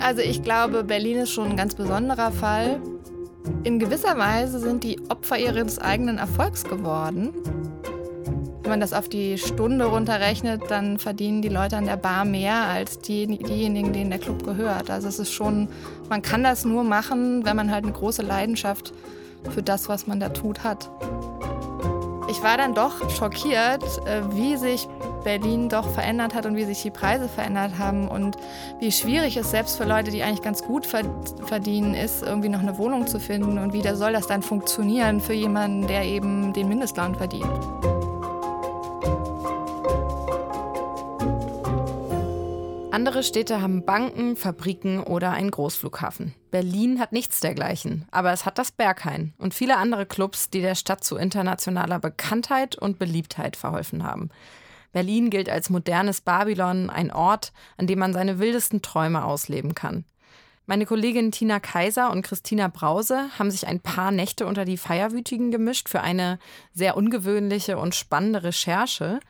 Also 0.00 0.20
ich 0.22 0.42
glaube, 0.42 0.84
Berlin 0.84 1.18
ist 1.18 1.30
schon 1.30 1.50
ein 1.50 1.56
ganz 1.56 1.74
besonderer 1.74 2.30
Fall. 2.30 2.80
In 3.64 3.78
gewisser 3.78 4.18
Weise 4.18 4.58
sind 4.58 4.84
die 4.84 4.98
Opfer 5.08 5.38
ihres 5.38 5.78
eigenen 5.78 6.18
Erfolgs 6.18 6.64
geworden. 6.64 7.32
Wenn 8.62 8.70
man 8.70 8.80
das 8.80 8.92
auf 8.92 9.08
die 9.08 9.38
Stunde 9.38 9.84
runterrechnet, 9.84 10.62
dann 10.68 10.98
verdienen 10.98 11.40
die 11.40 11.48
Leute 11.48 11.76
an 11.76 11.86
der 11.86 11.96
Bar 11.96 12.24
mehr 12.24 12.62
als 12.62 12.98
die, 12.98 13.26
diejenigen, 13.26 13.92
denen 13.92 14.10
der 14.10 14.18
Club 14.18 14.44
gehört. 14.44 14.90
Also 14.90 15.06
es 15.06 15.20
ist 15.20 15.32
schon, 15.32 15.68
man 16.08 16.20
kann 16.20 16.42
das 16.42 16.64
nur 16.64 16.82
machen, 16.82 17.44
wenn 17.44 17.54
man 17.54 17.70
halt 17.70 17.84
eine 17.84 17.92
große 17.92 18.22
Leidenschaft 18.22 18.92
für 19.50 19.62
das, 19.62 19.88
was 19.88 20.08
man 20.08 20.18
da 20.18 20.30
tut, 20.30 20.64
hat. 20.64 20.90
Ich 22.28 22.42
war 22.42 22.56
dann 22.56 22.74
doch 22.74 23.08
schockiert, 23.10 23.84
äh, 24.06 24.22
wie 24.32 24.56
sich 24.56 24.88
Berlin 25.26 25.68
doch 25.68 25.90
verändert 25.90 26.34
hat 26.34 26.46
und 26.46 26.54
wie 26.54 26.64
sich 26.64 26.82
die 26.82 26.92
Preise 26.92 27.28
verändert 27.28 27.78
haben 27.80 28.06
und 28.06 28.36
wie 28.78 28.92
schwierig 28.92 29.36
es 29.36 29.50
selbst 29.50 29.76
für 29.76 29.82
Leute, 29.82 30.12
die 30.12 30.22
eigentlich 30.22 30.40
ganz 30.40 30.62
gut 30.62 30.86
verdienen, 30.86 31.94
ist, 31.94 32.22
irgendwie 32.22 32.48
noch 32.48 32.60
eine 32.60 32.78
Wohnung 32.78 33.08
zu 33.08 33.18
finden 33.18 33.58
und 33.58 33.72
wie 33.72 33.82
da 33.82 33.96
soll 33.96 34.12
das 34.12 34.28
dann 34.28 34.42
funktionieren 34.42 35.20
für 35.20 35.32
jemanden, 35.32 35.88
der 35.88 36.04
eben 36.04 36.52
den 36.52 36.68
Mindestlohn 36.68 37.16
verdient. 37.16 37.44
Andere 42.92 43.24
Städte 43.24 43.60
haben 43.60 43.84
Banken, 43.84 44.36
Fabriken 44.36 45.00
oder 45.00 45.32
einen 45.32 45.50
Großflughafen. 45.50 46.36
Berlin 46.52 47.00
hat 47.00 47.10
nichts 47.10 47.40
dergleichen, 47.40 48.06
aber 48.12 48.32
es 48.32 48.46
hat 48.46 48.58
das 48.58 48.70
Berghain 48.70 49.34
und 49.38 49.54
viele 49.54 49.76
andere 49.76 50.06
Clubs, 50.06 50.50
die 50.50 50.60
der 50.60 50.76
Stadt 50.76 51.02
zu 51.02 51.16
internationaler 51.16 51.98
Bekanntheit 51.98 52.76
und 52.76 53.00
Beliebtheit 53.00 53.56
verholfen 53.56 54.04
haben. 54.04 54.30
Berlin 54.96 55.28
gilt 55.28 55.50
als 55.50 55.68
modernes 55.68 56.22
Babylon, 56.22 56.88
ein 56.88 57.12
Ort, 57.12 57.52
an 57.76 57.86
dem 57.86 57.98
man 57.98 58.14
seine 58.14 58.38
wildesten 58.38 58.80
Träume 58.80 59.26
ausleben 59.26 59.74
kann. 59.74 60.06
Meine 60.64 60.86
Kolleginnen 60.86 61.32
Tina 61.32 61.60
Kaiser 61.60 62.10
und 62.10 62.22
Christina 62.22 62.68
Brause 62.68 63.28
haben 63.38 63.50
sich 63.50 63.66
ein 63.66 63.80
paar 63.80 64.10
Nächte 64.10 64.46
unter 64.46 64.64
die 64.64 64.78
Feierwütigen 64.78 65.50
gemischt 65.50 65.90
für 65.90 66.00
eine 66.00 66.38
sehr 66.72 66.96
ungewöhnliche 66.96 67.76
und 67.76 67.94
spannende 67.94 68.42
Recherche. 68.42 69.20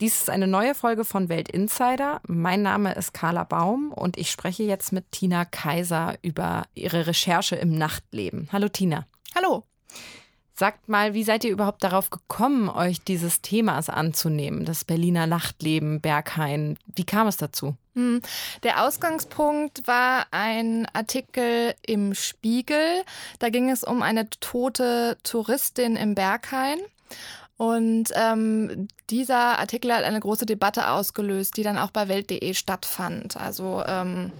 Dies 0.00 0.14
ist 0.20 0.30
eine 0.30 0.46
neue 0.46 0.76
Folge 0.76 1.04
von 1.04 1.28
Welt 1.28 1.48
Insider. 1.48 2.20
Mein 2.28 2.62
Name 2.62 2.94
ist 2.94 3.12
Carla 3.12 3.42
Baum 3.42 3.90
und 3.92 4.16
ich 4.16 4.30
spreche 4.30 4.62
jetzt 4.62 4.92
mit 4.92 5.10
Tina 5.10 5.44
Kaiser 5.44 6.18
über 6.22 6.66
ihre 6.76 7.08
Recherche 7.08 7.56
im 7.56 7.76
Nachtleben. 7.76 8.48
Hallo 8.52 8.68
Tina. 8.68 9.08
Hallo. 9.34 9.64
Sagt 10.60 10.90
mal, 10.90 11.14
wie 11.14 11.24
seid 11.24 11.42
ihr 11.44 11.52
überhaupt 11.52 11.82
darauf 11.82 12.10
gekommen, 12.10 12.68
euch 12.68 13.00
dieses 13.02 13.40
Themas 13.40 13.88
anzunehmen, 13.88 14.66
das 14.66 14.84
Berliner 14.84 15.26
Nachtleben, 15.26 16.02
Berghain? 16.02 16.76
Wie 16.84 17.04
kam 17.04 17.28
es 17.28 17.38
dazu? 17.38 17.76
Hm, 17.94 18.20
der 18.62 18.84
Ausgangspunkt 18.84 19.86
war 19.86 20.26
ein 20.32 20.86
Artikel 20.92 21.74
im 21.86 22.12
Spiegel. 22.12 23.04
Da 23.38 23.48
ging 23.48 23.70
es 23.70 23.84
um 23.84 24.02
eine 24.02 24.28
tote 24.28 25.16
Touristin 25.22 25.96
im 25.96 26.14
Berghain. 26.14 26.78
Und 27.56 28.10
ähm, 28.14 28.88
dieser 29.08 29.58
Artikel 29.58 29.94
hat 29.94 30.04
eine 30.04 30.20
große 30.20 30.44
Debatte 30.44 30.90
ausgelöst, 30.90 31.56
die 31.56 31.62
dann 31.62 31.78
auch 31.78 31.90
bei 31.90 32.08
Welt.de 32.08 32.52
stattfand. 32.52 33.38
Also 33.38 33.82
ähm, 33.86 34.30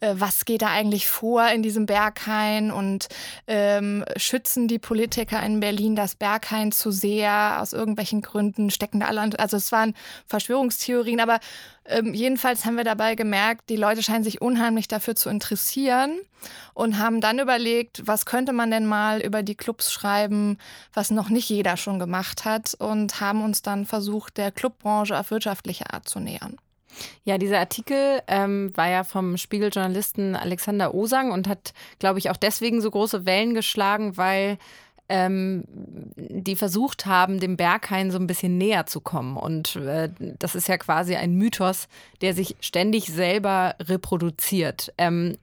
äh, 0.00 0.14
was 0.16 0.44
geht 0.44 0.62
da 0.62 0.68
eigentlich 0.68 1.08
vor 1.08 1.46
in 1.48 1.62
diesem 1.62 1.86
Berghain 1.86 2.70
und 2.70 3.08
ähm, 3.46 4.04
schützen 4.16 4.68
die 4.68 4.78
Politiker 4.78 5.42
in 5.42 5.60
Berlin 5.60 5.96
das 5.96 6.14
Berghain 6.14 6.72
zu 6.72 6.90
sehr 6.90 7.60
aus 7.60 7.72
irgendwelchen 7.72 8.22
Gründen, 8.22 8.70
stecken 8.70 9.00
da 9.00 9.06
alle, 9.06 9.20
an, 9.20 9.34
also 9.36 9.56
es 9.56 9.72
waren 9.72 9.94
Verschwörungstheorien, 10.26 11.20
aber 11.20 11.38
ähm, 11.84 12.14
jedenfalls 12.14 12.64
haben 12.64 12.76
wir 12.76 12.84
dabei 12.84 13.14
gemerkt, 13.14 13.68
die 13.68 13.76
Leute 13.76 14.02
scheinen 14.02 14.24
sich 14.24 14.40
unheimlich 14.40 14.88
dafür 14.88 15.16
zu 15.16 15.28
interessieren 15.28 16.18
und 16.74 16.98
haben 16.98 17.20
dann 17.20 17.38
überlegt, 17.38 18.06
was 18.06 18.26
könnte 18.26 18.52
man 18.52 18.70
denn 18.70 18.86
mal 18.86 19.20
über 19.20 19.42
die 19.42 19.54
Clubs 19.54 19.92
schreiben, 19.92 20.58
was 20.94 21.10
noch 21.10 21.28
nicht 21.28 21.48
jeder 21.48 21.76
schon 21.76 21.98
gemacht 21.98 22.44
hat 22.44 22.74
und 22.74 23.20
haben 23.20 23.42
uns 23.42 23.62
dann 23.62 23.86
versucht, 23.86 24.36
der 24.36 24.52
Clubbranche 24.52 25.18
auf 25.18 25.30
wirtschaftliche 25.30 25.92
Art 25.92 26.08
zu 26.08 26.20
nähern. 26.20 26.56
Ja, 27.24 27.38
dieser 27.38 27.58
Artikel 27.58 28.20
ähm, 28.26 28.72
war 28.74 28.88
ja 28.88 29.04
vom 29.04 29.36
Spiegeljournalisten 29.36 30.36
Alexander 30.36 30.94
Osang 30.94 31.32
und 31.32 31.48
hat, 31.48 31.72
glaube 31.98 32.18
ich, 32.18 32.30
auch 32.30 32.36
deswegen 32.36 32.80
so 32.80 32.90
große 32.90 33.26
Wellen 33.26 33.54
geschlagen, 33.54 34.16
weil 34.16 34.58
ähm, 35.10 35.64
die 36.16 36.54
versucht 36.54 37.04
haben, 37.04 37.40
dem 37.40 37.56
Berghain 37.56 38.12
so 38.12 38.18
ein 38.18 38.28
bisschen 38.28 38.58
näher 38.58 38.86
zu 38.86 39.00
kommen. 39.00 39.36
Und 39.36 39.76
äh, 39.76 40.08
das 40.38 40.54
ist 40.54 40.68
ja 40.68 40.78
quasi 40.78 41.16
ein 41.16 41.34
Mythos, 41.34 41.88
der 42.20 42.32
sich 42.32 42.56
ständig 42.60 43.06
selber 43.06 43.74
reproduziert. 43.80 44.92
Ähm, 44.98 45.36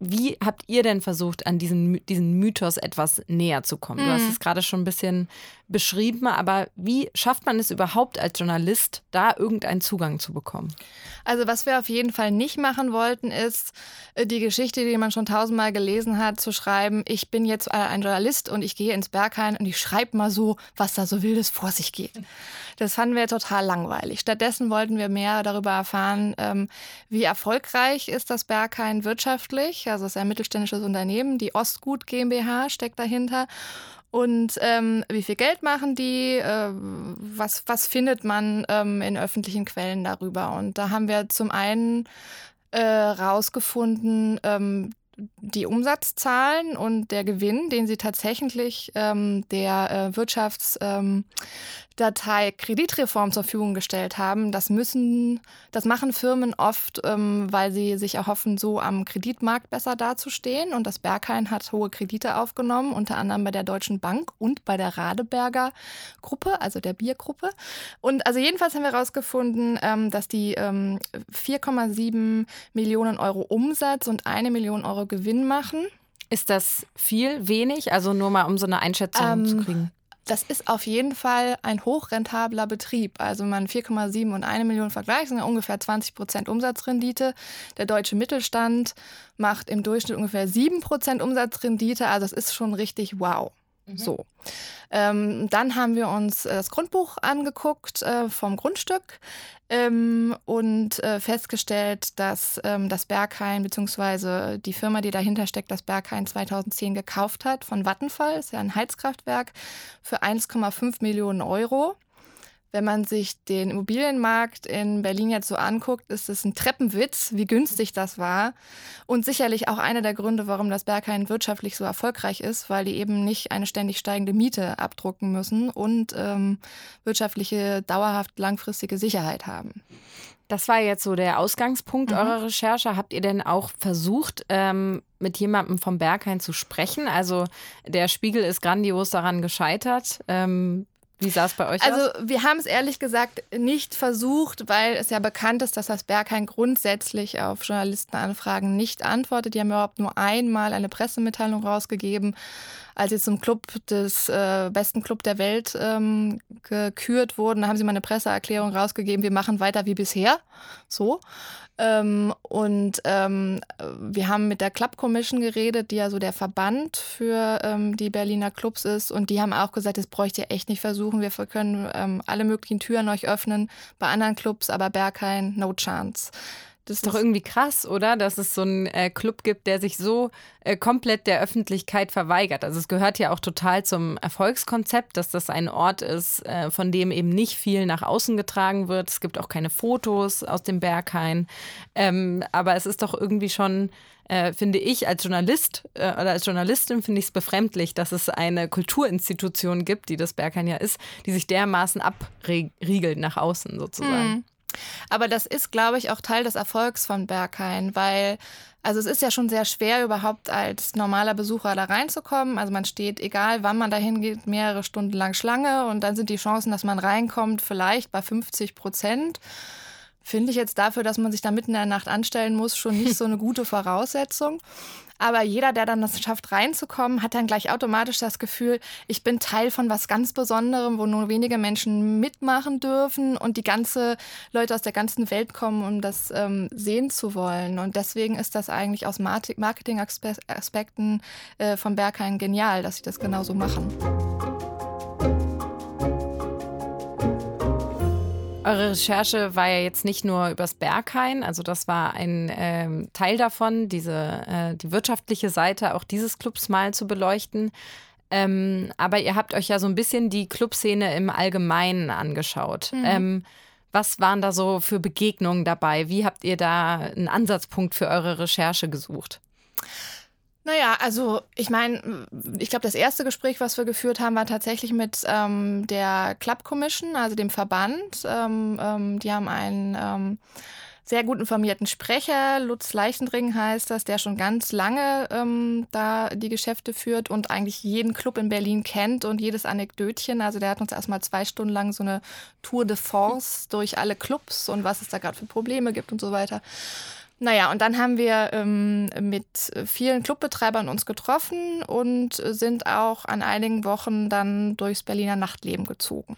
wie 0.00 0.38
habt 0.42 0.62
ihr 0.66 0.82
denn 0.82 1.02
versucht, 1.02 1.46
an 1.46 1.58
diesen, 1.58 2.04
diesen 2.06 2.32
Mythos 2.38 2.78
etwas 2.78 3.22
näher 3.28 3.62
zu 3.62 3.76
kommen? 3.76 4.00
Mhm. 4.00 4.06
Du 4.06 4.12
hast 4.14 4.22
mhm. 4.22 4.30
es 4.30 4.40
gerade 4.40 4.62
schon 4.62 4.80
ein 4.80 4.84
bisschen 4.84 5.28
beschrieben, 5.68 6.26
aber 6.26 6.68
wie 6.74 7.10
schafft 7.14 7.46
man 7.46 7.58
es 7.58 7.70
überhaupt 7.70 8.18
als 8.18 8.38
Journalist, 8.38 9.02
da 9.12 9.34
irgendeinen 9.36 9.80
Zugang 9.80 10.18
zu 10.18 10.32
bekommen? 10.32 10.74
Also 11.24 11.46
was 11.46 11.64
wir 11.64 11.78
auf 11.78 11.88
jeden 11.88 12.12
Fall 12.12 12.32
nicht 12.32 12.58
machen 12.58 12.92
wollten, 12.92 13.30
ist 13.30 13.72
äh, 14.14 14.26
die 14.26 14.40
Geschichte, 14.40 14.84
die 14.84 14.96
man 14.96 15.12
schon 15.12 15.26
tausendmal 15.26 15.72
gelesen 15.72 16.18
hat, 16.18 16.40
zu 16.40 16.50
schreiben, 16.50 17.04
ich 17.06 17.30
bin 17.30 17.44
jetzt 17.44 17.70
ein 17.70 18.02
Journalist 18.02 18.48
und 18.48 18.62
ich 18.62 18.74
gehe 18.74 18.94
ins 18.94 19.10
Berghain 19.10 19.56
und 19.56 19.66
ich 19.66 19.78
schreibe 19.78 20.16
mal 20.16 20.30
so, 20.30 20.56
was 20.76 20.94
da 20.94 21.06
so 21.06 21.22
wildes 21.22 21.50
vor 21.50 21.70
sich 21.70 21.92
geht. 21.92 22.18
Das 22.78 22.94
fanden 22.94 23.14
wir 23.14 23.28
total 23.28 23.64
langweilig. 23.66 24.20
Stattdessen 24.20 24.70
wollten 24.70 24.96
wir 24.96 25.10
mehr 25.10 25.42
darüber 25.42 25.72
erfahren, 25.72 26.34
ähm, 26.38 26.68
wie 27.10 27.22
erfolgreich 27.22 28.08
ist 28.08 28.30
das 28.30 28.44
Berghain 28.44 29.04
wirtschaftlich. 29.04 29.86
Also 29.92 30.06
es 30.06 30.12
ist 30.12 30.16
ein 30.16 30.28
mittelständisches 30.28 30.82
Unternehmen, 30.82 31.38
die 31.38 31.54
Ostgut 31.54 32.06
GmbH 32.06 32.70
steckt 32.70 32.98
dahinter. 32.98 33.46
Und 34.10 34.58
ähm, 34.60 35.04
wie 35.10 35.22
viel 35.22 35.36
Geld 35.36 35.62
machen 35.62 35.94
die? 35.94 36.38
Äh, 36.38 36.70
was, 36.72 37.62
was 37.66 37.86
findet 37.86 38.24
man 38.24 38.66
ähm, 38.68 39.02
in 39.02 39.16
öffentlichen 39.16 39.64
Quellen 39.64 40.02
darüber? 40.02 40.52
Und 40.56 40.78
da 40.78 40.90
haben 40.90 41.06
wir 41.06 41.28
zum 41.28 41.50
einen 41.50 42.08
äh, 42.72 43.14
ähm, 44.42 44.90
die 45.36 45.66
Umsatzzahlen 45.66 46.76
und 46.76 47.10
der 47.10 47.24
Gewinn, 47.24 47.68
den 47.68 47.86
sie 47.86 47.96
tatsächlich 47.96 48.90
ähm, 48.94 49.44
der 49.50 49.90
äh, 49.90 50.16
Wirtschaftsdatei 50.16 50.98
ähm, 50.98 51.24
Kreditreform 52.56 53.30
zur 53.32 53.42
Verfügung 53.42 53.74
gestellt 53.74 54.16
haben, 54.16 54.52
das 54.52 54.70
müssen, 54.70 55.40
das 55.70 55.84
machen 55.84 56.12
Firmen 56.12 56.54
oft, 56.54 57.00
ähm, 57.04 57.48
weil 57.50 57.72
sie 57.72 57.98
sich 57.98 58.14
erhoffen, 58.14 58.56
so 58.56 58.80
am 58.80 59.04
Kreditmarkt 59.04 59.68
besser 59.68 59.96
dazustehen. 59.96 60.72
Und 60.72 60.86
das 60.86 60.98
Berghain 60.98 61.50
hat 61.50 61.70
hohe 61.72 61.90
Kredite 61.90 62.36
aufgenommen, 62.36 62.92
unter 62.92 63.18
anderem 63.18 63.44
bei 63.44 63.50
der 63.50 63.64
Deutschen 63.64 64.00
Bank 64.00 64.32
und 64.38 64.64
bei 64.64 64.76
der 64.76 64.96
Radeberger 64.96 65.72
Gruppe, 66.22 66.60
also 66.60 66.80
der 66.80 66.94
Biergruppe. 66.94 67.50
Und 68.00 68.26
also 68.26 68.38
jedenfalls 68.38 68.74
haben 68.74 68.82
wir 68.82 68.92
herausgefunden, 68.92 69.78
ähm, 69.82 70.10
dass 70.10 70.26
die 70.26 70.56
4,7 70.56 72.14
ähm, 72.14 72.46
Millionen 72.72 73.18
Euro 73.18 73.40
Umsatz 73.42 74.08
und 74.08 74.26
eine 74.26 74.50
Million 74.50 74.84
Euro 74.84 75.06
Gewinn 75.06 75.46
machen. 75.46 75.86
Ist 76.30 76.48
das 76.48 76.86
viel, 76.94 77.48
wenig? 77.48 77.92
Also 77.92 78.12
nur 78.12 78.30
mal, 78.30 78.44
um 78.44 78.56
so 78.56 78.64
eine 78.64 78.80
Einschätzung 78.80 79.26
ähm, 79.26 79.46
zu 79.46 79.56
kriegen. 79.58 79.90
Das 80.30 80.44
ist 80.44 80.68
auf 80.68 80.86
jeden 80.86 81.16
Fall 81.16 81.56
ein 81.62 81.84
hochrentabler 81.84 82.68
Betrieb. 82.68 83.14
Also 83.18 83.42
man 83.42 83.66
4,7 83.66 84.32
und 84.32 84.44
1 84.44 84.64
Million 84.64 84.92
vergleicht, 84.92 85.30
sind 85.30 85.38
ja 85.38 85.44
ungefähr 85.44 85.80
20 85.80 86.14
Prozent 86.14 86.48
Umsatzrendite. 86.48 87.34
Der 87.78 87.86
deutsche 87.86 88.14
Mittelstand 88.14 88.94
macht 89.38 89.68
im 89.68 89.82
Durchschnitt 89.82 90.16
ungefähr 90.16 90.46
7 90.46 90.82
Prozent 90.82 91.20
Umsatzrendite. 91.20 92.06
Also 92.06 92.26
das 92.26 92.32
ist 92.32 92.54
schon 92.54 92.74
richtig 92.74 93.18
wow. 93.18 93.50
Mhm. 93.86 93.98
So. 93.98 94.24
Ähm, 94.92 95.48
dann 95.50 95.74
haben 95.74 95.96
wir 95.96 96.08
uns 96.08 96.46
äh, 96.46 96.54
das 96.54 96.70
Grundbuch 96.70 97.16
angeguckt 97.20 98.02
äh, 98.02 98.28
vom 98.28 98.56
Grundstück 98.56 99.18
ähm, 99.70 100.36
und 100.44 101.02
äh, 101.02 101.20
festgestellt, 101.20 102.18
dass 102.18 102.60
ähm, 102.64 102.88
das 102.88 103.06
Berghain 103.06 103.62
bzw. 103.62 104.58
die 104.58 104.72
Firma, 104.72 105.00
die 105.00 105.12
dahinter 105.12 105.46
steckt, 105.46 105.70
das 105.70 105.82
Berghain 105.82 106.26
2010 106.26 106.94
gekauft 106.94 107.44
hat 107.44 107.64
von 107.64 107.84
Vattenfall, 107.84 108.38
ist 108.38 108.52
ja 108.52 108.58
ein 108.58 108.74
Heizkraftwerk, 108.74 109.52
für 110.02 110.22
1,5 110.22 110.96
Millionen 111.00 111.40
Euro. 111.40 111.94
Wenn 112.72 112.84
man 112.84 113.04
sich 113.04 113.42
den 113.44 113.70
Immobilienmarkt 113.70 114.66
in 114.66 115.02
Berlin 115.02 115.30
jetzt 115.30 115.48
so 115.48 115.56
anguckt, 115.56 116.10
ist 116.10 116.28
es 116.28 116.44
ein 116.44 116.54
Treppenwitz, 116.54 117.32
wie 117.34 117.44
günstig 117.44 117.92
das 117.92 118.16
war. 118.16 118.54
Und 119.06 119.24
sicherlich 119.24 119.68
auch 119.68 119.78
einer 119.78 120.02
der 120.02 120.14
Gründe, 120.14 120.46
warum 120.46 120.70
das 120.70 120.84
Berghain 120.84 121.28
wirtschaftlich 121.28 121.76
so 121.76 121.82
erfolgreich 121.82 122.40
ist, 122.40 122.70
weil 122.70 122.84
die 122.84 122.96
eben 122.96 123.24
nicht 123.24 123.50
eine 123.50 123.66
ständig 123.66 123.98
steigende 123.98 124.32
Miete 124.32 124.78
abdrucken 124.78 125.32
müssen 125.32 125.68
und 125.68 126.14
ähm, 126.16 126.58
wirtschaftliche, 127.02 127.82
dauerhaft 127.82 128.38
langfristige 128.38 128.98
Sicherheit 128.98 129.48
haben. 129.48 129.82
Das 130.50 130.66
war 130.66 130.80
jetzt 130.80 131.04
so 131.04 131.14
der 131.14 131.38
Ausgangspunkt 131.38 132.10
mhm. 132.10 132.18
eurer 132.18 132.42
Recherche. 132.42 132.96
Habt 132.96 133.12
ihr 133.12 133.20
denn 133.20 133.40
auch 133.40 133.70
versucht, 133.78 134.44
ähm, 134.48 135.02
mit 135.18 135.38
jemandem 135.38 135.78
vom 135.78 135.98
Berghain 135.98 136.40
zu 136.40 136.52
sprechen? 136.52 137.08
Also 137.08 137.44
der 137.86 138.08
Spiegel 138.08 138.42
ist 138.42 138.60
grandios 138.60 139.10
daran 139.10 139.42
gescheitert. 139.42 140.20
Ähm, 140.26 140.86
Wie 141.20 141.28
sah 141.28 141.44
es 141.44 141.52
bei 141.52 141.68
euch 141.68 141.82
also, 141.82 142.00
aus? 142.00 142.14
Also 142.14 142.28
wir 142.28 142.42
haben 142.42 142.58
es 142.58 142.66
ehrlich 142.66 142.98
gesagt 142.98 143.42
nicht 143.56 143.94
versucht, 143.94 144.68
weil 144.68 144.94
es 144.94 145.10
ja 145.10 145.18
bekannt 145.18 145.60
ist, 145.62 145.76
dass 145.76 145.86
das 145.86 146.02
Berghain 146.02 146.46
grundsätzlich 146.46 147.40
auf 147.42 147.62
Journalistenanfragen 147.62 148.74
nicht 148.74 149.04
antwortet. 149.04 149.54
Die 149.54 149.60
haben 149.60 149.68
überhaupt 149.68 149.98
nur 149.98 150.16
einmal 150.16 150.72
eine 150.72 150.88
Pressemitteilung 150.88 151.62
rausgegeben, 151.62 152.34
als 153.00 153.08
sie 153.08 153.18
zum 153.18 153.40
Club 153.40 153.66
des 153.88 154.28
äh, 154.28 154.68
besten 154.70 155.02
Club 155.02 155.22
der 155.22 155.38
Welt 155.38 155.74
ähm, 155.80 156.38
gekürt 156.62 157.38
wurden. 157.38 157.66
Haben 157.66 157.78
sie 157.78 157.84
mal 157.84 157.90
eine 157.90 158.02
Presseerklärung 158.02 158.76
rausgegeben, 158.76 159.22
wir 159.22 159.32
machen 159.32 159.58
weiter 159.58 159.86
wie 159.86 159.94
bisher. 159.94 160.38
So. 160.86 161.20
Ähm, 161.78 162.34
und 162.42 163.00
ähm, 163.04 163.62
wir 163.98 164.28
haben 164.28 164.48
mit 164.48 164.60
der 164.60 164.70
Club 164.70 164.98
Commission 164.98 165.40
geredet, 165.40 165.92
die 165.92 165.96
ja 165.96 166.10
so 166.10 166.18
der 166.18 166.34
Verband 166.34 166.98
für 166.98 167.60
ähm, 167.62 167.96
die 167.96 168.10
Berliner 168.10 168.50
Clubs 168.50 168.84
ist. 168.84 169.10
Und 169.10 169.30
die 169.30 169.40
haben 169.40 169.54
auch 169.54 169.72
gesagt, 169.72 169.96
das 169.96 170.06
bräuchte 170.06 170.42
ihr 170.42 170.50
echt 170.50 170.68
nicht 170.68 170.82
versuchen. 170.82 171.22
Wir 171.22 171.30
können 171.46 171.88
ähm, 171.94 172.20
alle 172.26 172.44
möglichen 172.44 172.80
Türen 172.80 173.08
euch 173.08 173.26
öffnen 173.26 173.70
bei 173.98 174.08
anderen 174.08 174.34
Clubs, 174.34 174.68
aber 174.68 174.90
Berghain, 174.90 175.54
no 175.56 175.72
chance. 175.72 176.30
Das 176.90 176.98
ist 176.98 177.06
doch 177.06 177.14
irgendwie 177.14 177.40
krass, 177.40 177.86
oder? 177.86 178.16
Dass 178.16 178.36
es 178.36 178.52
so 178.52 178.62
einen 178.62 178.86
äh, 178.86 179.10
Club 179.10 179.44
gibt, 179.44 179.68
der 179.68 179.80
sich 179.80 179.96
so 179.96 180.32
äh, 180.64 180.76
komplett 180.76 181.28
der 181.28 181.40
Öffentlichkeit 181.40 182.10
verweigert. 182.10 182.64
Also 182.64 182.80
es 182.80 182.88
gehört 182.88 183.20
ja 183.20 183.30
auch 183.30 183.38
total 183.38 183.84
zum 183.84 184.16
Erfolgskonzept, 184.16 185.16
dass 185.16 185.30
das 185.30 185.50
ein 185.50 185.68
Ort 185.68 186.02
ist, 186.02 186.44
äh, 186.46 186.68
von 186.72 186.90
dem 186.90 187.12
eben 187.12 187.28
nicht 187.28 187.54
viel 187.54 187.86
nach 187.86 188.02
außen 188.02 188.36
getragen 188.36 188.88
wird. 188.88 189.08
Es 189.08 189.20
gibt 189.20 189.38
auch 189.38 189.48
keine 189.48 189.70
Fotos 189.70 190.42
aus 190.42 190.64
dem 190.64 190.80
Berghain. 190.80 191.46
Ähm, 191.94 192.42
aber 192.50 192.74
es 192.74 192.86
ist 192.86 193.02
doch 193.02 193.14
irgendwie 193.14 193.50
schon 193.50 193.90
äh, 194.28 194.52
finde 194.52 194.78
ich 194.80 195.06
als 195.06 195.22
Journalist 195.22 195.88
äh, 195.94 196.10
oder 196.12 196.30
als 196.30 196.44
Journalistin 196.44 197.02
finde 197.02 197.20
ich 197.20 197.26
es 197.26 197.30
befremdlich, 197.30 197.94
dass 197.94 198.10
es 198.10 198.28
eine 198.28 198.68
Kulturinstitution 198.68 199.84
gibt, 199.84 200.08
die 200.08 200.16
das 200.16 200.32
Berghain 200.32 200.66
ja 200.66 200.76
ist, 200.76 200.98
die 201.24 201.30
sich 201.30 201.46
dermaßen 201.46 202.00
abriegelt 202.00 203.18
nach 203.18 203.36
außen 203.36 203.78
sozusagen. 203.78 204.28
Mhm. 204.28 204.44
Aber 205.08 205.28
das 205.28 205.46
ist, 205.46 205.72
glaube 205.72 205.98
ich, 205.98 206.10
auch 206.10 206.20
Teil 206.20 206.44
des 206.44 206.54
Erfolgs 206.54 207.06
von 207.06 207.26
Berghain, 207.26 207.94
weil 207.94 208.38
also 208.82 208.98
es 208.98 209.06
ist 209.06 209.20
ja 209.20 209.30
schon 209.30 209.50
sehr 209.50 209.66
schwer, 209.66 210.02
überhaupt 210.02 210.48
als 210.48 210.94
normaler 210.94 211.34
Besucher 211.34 211.74
da 211.74 211.84
reinzukommen. 211.84 212.58
Also 212.58 212.72
man 212.72 212.86
steht, 212.86 213.20
egal 213.20 213.62
wann 213.62 213.76
man 213.76 213.90
dahin 213.90 214.22
geht, 214.22 214.46
mehrere 214.46 214.82
Stunden 214.82 215.12
lang 215.12 215.34
Schlange 215.34 215.86
und 215.86 216.00
dann 216.00 216.16
sind 216.16 216.30
die 216.30 216.36
Chancen, 216.36 216.70
dass 216.70 216.82
man 216.82 216.98
reinkommt, 216.98 217.60
vielleicht 217.60 218.10
bei 218.10 218.22
50 218.22 218.74
Prozent. 218.74 219.38
Finde 220.22 220.50
ich 220.50 220.56
jetzt 220.56 220.78
dafür, 220.78 221.02
dass 221.02 221.18
man 221.18 221.32
sich 221.32 221.42
da 221.42 221.50
mitten 221.50 221.72
in 221.72 221.76
der 221.76 221.86
Nacht 221.86 222.08
anstellen 222.08 222.54
muss, 222.54 222.76
schon 222.76 222.96
nicht 222.98 223.16
so 223.16 223.24
eine 223.24 223.36
gute 223.36 223.64
Voraussetzung. 223.64 224.60
Aber 225.20 225.42
jeder, 225.42 225.72
der 225.72 225.84
dann 225.84 226.00
das 226.00 226.18
schafft, 226.20 226.50
reinzukommen, 226.50 227.22
hat 227.22 227.34
dann 227.34 227.46
gleich 227.46 227.70
automatisch 227.70 228.18
das 228.18 228.38
Gefühl, 228.38 228.80
ich 229.06 229.22
bin 229.22 229.38
Teil 229.38 229.70
von 229.70 229.90
was 229.90 230.08
ganz 230.08 230.32
Besonderem, 230.32 230.96
wo 230.98 231.04
nur 231.04 231.28
wenige 231.28 231.58
Menschen 231.58 232.20
mitmachen 232.20 232.80
dürfen 232.80 233.36
und 233.36 233.58
die 233.58 233.62
ganze 233.62 234.16
Leute 234.52 234.74
aus 234.74 234.80
der 234.80 234.92
ganzen 234.92 235.30
Welt 235.30 235.52
kommen, 235.52 235.84
um 235.84 236.00
das 236.00 236.32
ähm, 236.34 236.70
sehen 236.72 237.10
zu 237.10 237.34
wollen. 237.34 237.78
Und 237.78 237.96
deswegen 237.96 238.38
ist 238.38 238.54
das 238.54 238.70
eigentlich 238.70 239.06
aus 239.06 239.18
Marketing-Aspekten 239.18 241.20
äh, 241.58 241.76
von 241.76 241.96
Berghain 241.96 242.38
genial, 242.38 242.82
dass 242.82 242.96
sie 242.96 243.02
das 243.02 243.20
genauso 243.20 243.52
machen. 243.52 244.29
Eure 248.62 248.90
Recherche 248.90 249.56
war 249.56 249.68
ja 249.68 249.78
jetzt 249.78 250.04
nicht 250.04 250.24
nur 250.24 250.50
übers 250.50 250.74
Berghain, 250.74 251.42
also 251.42 251.62
das 251.62 251.88
war 251.88 252.12
ein 252.12 252.52
ähm, 252.54 253.08
Teil 253.14 253.38
davon, 253.38 253.88
diese, 253.88 254.42
äh, 254.46 254.76
die 254.76 254.92
wirtschaftliche 254.92 255.48
Seite 255.48 255.94
auch 255.94 256.04
dieses 256.04 256.38
Clubs 256.38 256.68
mal 256.68 256.92
zu 256.92 257.06
beleuchten. 257.06 257.72
Ähm, 258.30 258.92
aber 258.98 259.18
ihr 259.18 259.34
habt 259.34 259.54
euch 259.54 259.68
ja 259.68 259.78
so 259.78 259.86
ein 259.86 259.94
bisschen 259.94 260.28
die 260.28 260.46
Clubszene 260.46 261.16
im 261.16 261.30
Allgemeinen 261.30 262.10
angeschaut. 262.10 262.90
Mhm. 262.92 263.04
Ähm, 263.04 263.44
was 263.92 264.20
waren 264.20 264.42
da 264.42 264.52
so 264.52 264.78
für 264.80 265.00
Begegnungen 265.00 265.64
dabei? 265.64 266.08
Wie 266.08 266.24
habt 266.24 266.44
ihr 266.44 266.56
da 266.56 266.98
einen 266.98 267.28
Ansatzpunkt 267.28 267.94
für 267.94 268.08
eure 268.08 268.38
Recherche 268.38 268.88
gesucht? 268.88 269.40
Naja, 270.70 270.96
also 271.00 271.40
ich 271.56 271.68
meine, 271.68 272.26
ich 272.58 272.70
glaube, 272.70 272.82
das 272.82 272.94
erste 272.94 273.24
Gespräch, 273.24 273.58
was 273.58 273.76
wir 273.76 273.84
geführt 273.84 274.20
haben, 274.20 274.36
war 274.36 274.46
tatsächlich 274.46 274.92
mit 274.92 275.18
ähm, 275.26 275.84
der 275.88 276.36
Club 276.38 276.62
Commission, 276.62 277.16
also 277.16 277.34
dem 277.34 277.50
Verband. 277.50 278.24
Ähm, 278.24 278.78
ähm, 278.80 279.18
die 279.18 279.32
haben 279.32 279.48
einen 279.48 279.96
ähm, 280.00 280.38
sehr 281.02 281.24
gut 281.24 281.40
informierten 281.40 281.88
Sprecher, 281.88 282.60
Lutz 282.60 282.92
Leichendring 282.92 283.52
heißt 283.52 283.90
das, 283.90 284.04
der 284.04 284.18
schon 284.18 284.36
ganz 284.36 284.70
lange 284.70 285.26
ähm, 285.32 285.88
da 285.90 286.28
die 286.28 286.48
Geschäfte 286.48 286.94
führt 286.94 287.30
und 287.30 287.50
eigentlich 287.50 287.82
jeden 287.82 288.14
Club 288.14 288.38
in 288.38 288.48
Berlin 288.48 288.84
kennt 288.84 289.24
und 289.24 289.40
jedes 289.40 289.66
Anekdötchen. 289.66 290.40
Also 290.40 290.60
der 290.60 290.70
hat 290.70 290.80
uns 290.80 290.92
erstmal 290.92 291.20
zwei 291.20 291.44
Stunden 291.44 291.72
lang 291.72 291.92
so 291.92 292.04
eine 292.04 292.22
Tour 292.62 292.84
de 292.84 292.96
Force 292.96 293.66
durch 293.68 293.98
alle 293.98 294.14
Clubs 294.14 294.68
und 294.68 294.84
was 294.84 295.02
es 295.02 295.08
da 295.08 295.18
gerade 295.18 295.36
für 295.36 295.46
Probleme 295.46 295.92
gibt 295.92 296.12
und 296.12 296.20
so 296.20 296.30
weiter. 296.30 296.62
Naja, 297.42 297.72
und 297.72 297.80
dann 297.80 297.96
haben 297.96 298.18
wir 298.18 298.50
ähm, 298.52 299.06
mit 299.18 299.72
vielen 299.86 300.22
Clubbetreibern 300.22 300.90
uns 300.90 301.06
getroffen 301.06 301.82
und 301.82 302.34
sind 302.34 302.86
auch 302.86 303.24
an 303.24 303.40
einigen 303.40 303.84
Wochen 303.84 304.28
dann 304.28 304.76
durchs 304.76 305.02
Berliner 305.02 305.36
Nachtleben 305.36 305.86
gezogen. 305.86 306.36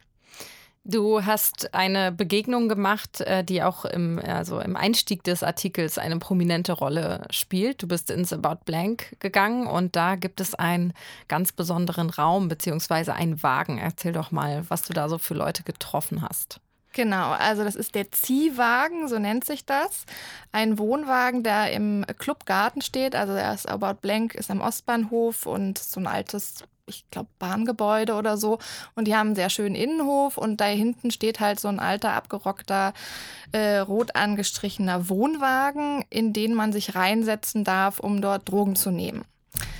Du 0.85 1.25
hast 1.25 1.75
eine 1.75 2.13
Begegnung 2.13 2.69
gemacht, 2.69 3.21
äh, 3.21 3.43
die 3.43 3.65
auch 3.65 3.85
im, 3.85 4.21
also 4.21 4.61
im 4.61 4.77
Einstieg 4.77 5.25
des 5.25 5.43
Artikels 5.43 5.99
eine 5.99 6.19
prominente 6.19 6.73
Rolle 6.73 7.27
spielt. 7.31 7.83
Du 7.83 7.89
bist 7.89 8.11
ins 8.11 8.33
About 8.33 8.65
Blank 8.65 9.17
gegangen 9.19 9.67
und 9.67 9.97
da 9.97 10.15
gibt 10.15 10.41
es 10.41 10.55
einen 10.55 10.93
ganz 11.27 11.51
besonderen 11.51 12.11
Raum 12.11 12.49
beziehungsweise 12.49 13.15
einen 13.15 13.43
Wagen. 13.43 13.79
Erzähl 13.79 14.13
doch 14.13 14.31
mal, 14.31 14.65
was 14.69 14.83
du 14.83 14.93
da 14.93 15.09
so 15.09 15.19
für 15.19 15.35
Leute 15.35 15.65
getroffen 15.65 16.23
hast. 16.23 16.61
Genau, 16.93 17.31
also 17.31 17.65
das 17.65 17.75
ist 17.75 17.95
der 17.95 18.11
Ziehwagen, 18.11 19.09
so 19.09 19.19
nennt 19.19 19.45
sich 19.45 19.65
das. 19.65 20.05
Ein 20.53 20.79
Wohnwagen, 20.79 21.43
der 21.43 21.73
im 21.73 22.05
Clubgarten 22.19 22.83
steht. 22.83 23.17
Also 23.17 23.33
er 23.33 23.55
ist 23.55 23.67
About 23.69 24.01
Blank, 24.03 24.35
ist 24.35 24.51
am 24.51 24.61
Ostbahnhof 24.61 25.47
und 25.47 25.79
so 25.79 26.01
ein 26.01 26.07
altes, 26.07 26.65
ich 26.87 27.09
glaube, 27.11 27.31
Bahngebäude 27.39 28.15
oder 28.15 28.37
so. 28.37 28.59
Und 28.95 29.07
die 29.07 29.17
haben 29.17 29.29
einen 29.29 29.37
sehr 29.37 29.49
schönen 29.49 29.75
Innenhof 29.75 30.37
und 30.37 30.61
da 30.61 30.67
hinten 30.67 31.11
steht 31.11 31.41
halt 31.41 31.61
so 31.61 31.69
ein 31.69 31.81
alter, 31.81 32.13
abgerockter, 32.13 32.93
äh, 33.53 33.79
rot 33.79 34.15
angestrichener 34.15 35.09
Wohnwagen, 35.09 36.05
in 36.11 36.35
den 36.35 36.53
man 36.53 36.73
sich 36.73 36.95
reinsetzen 36.95 37.65
darf, 37.65 38.01
um 38.01 38.21
dort 38.21 38.51
Drogen 38.51 38.77
zu 38.77 38.91
nehmen. 38.91 39.25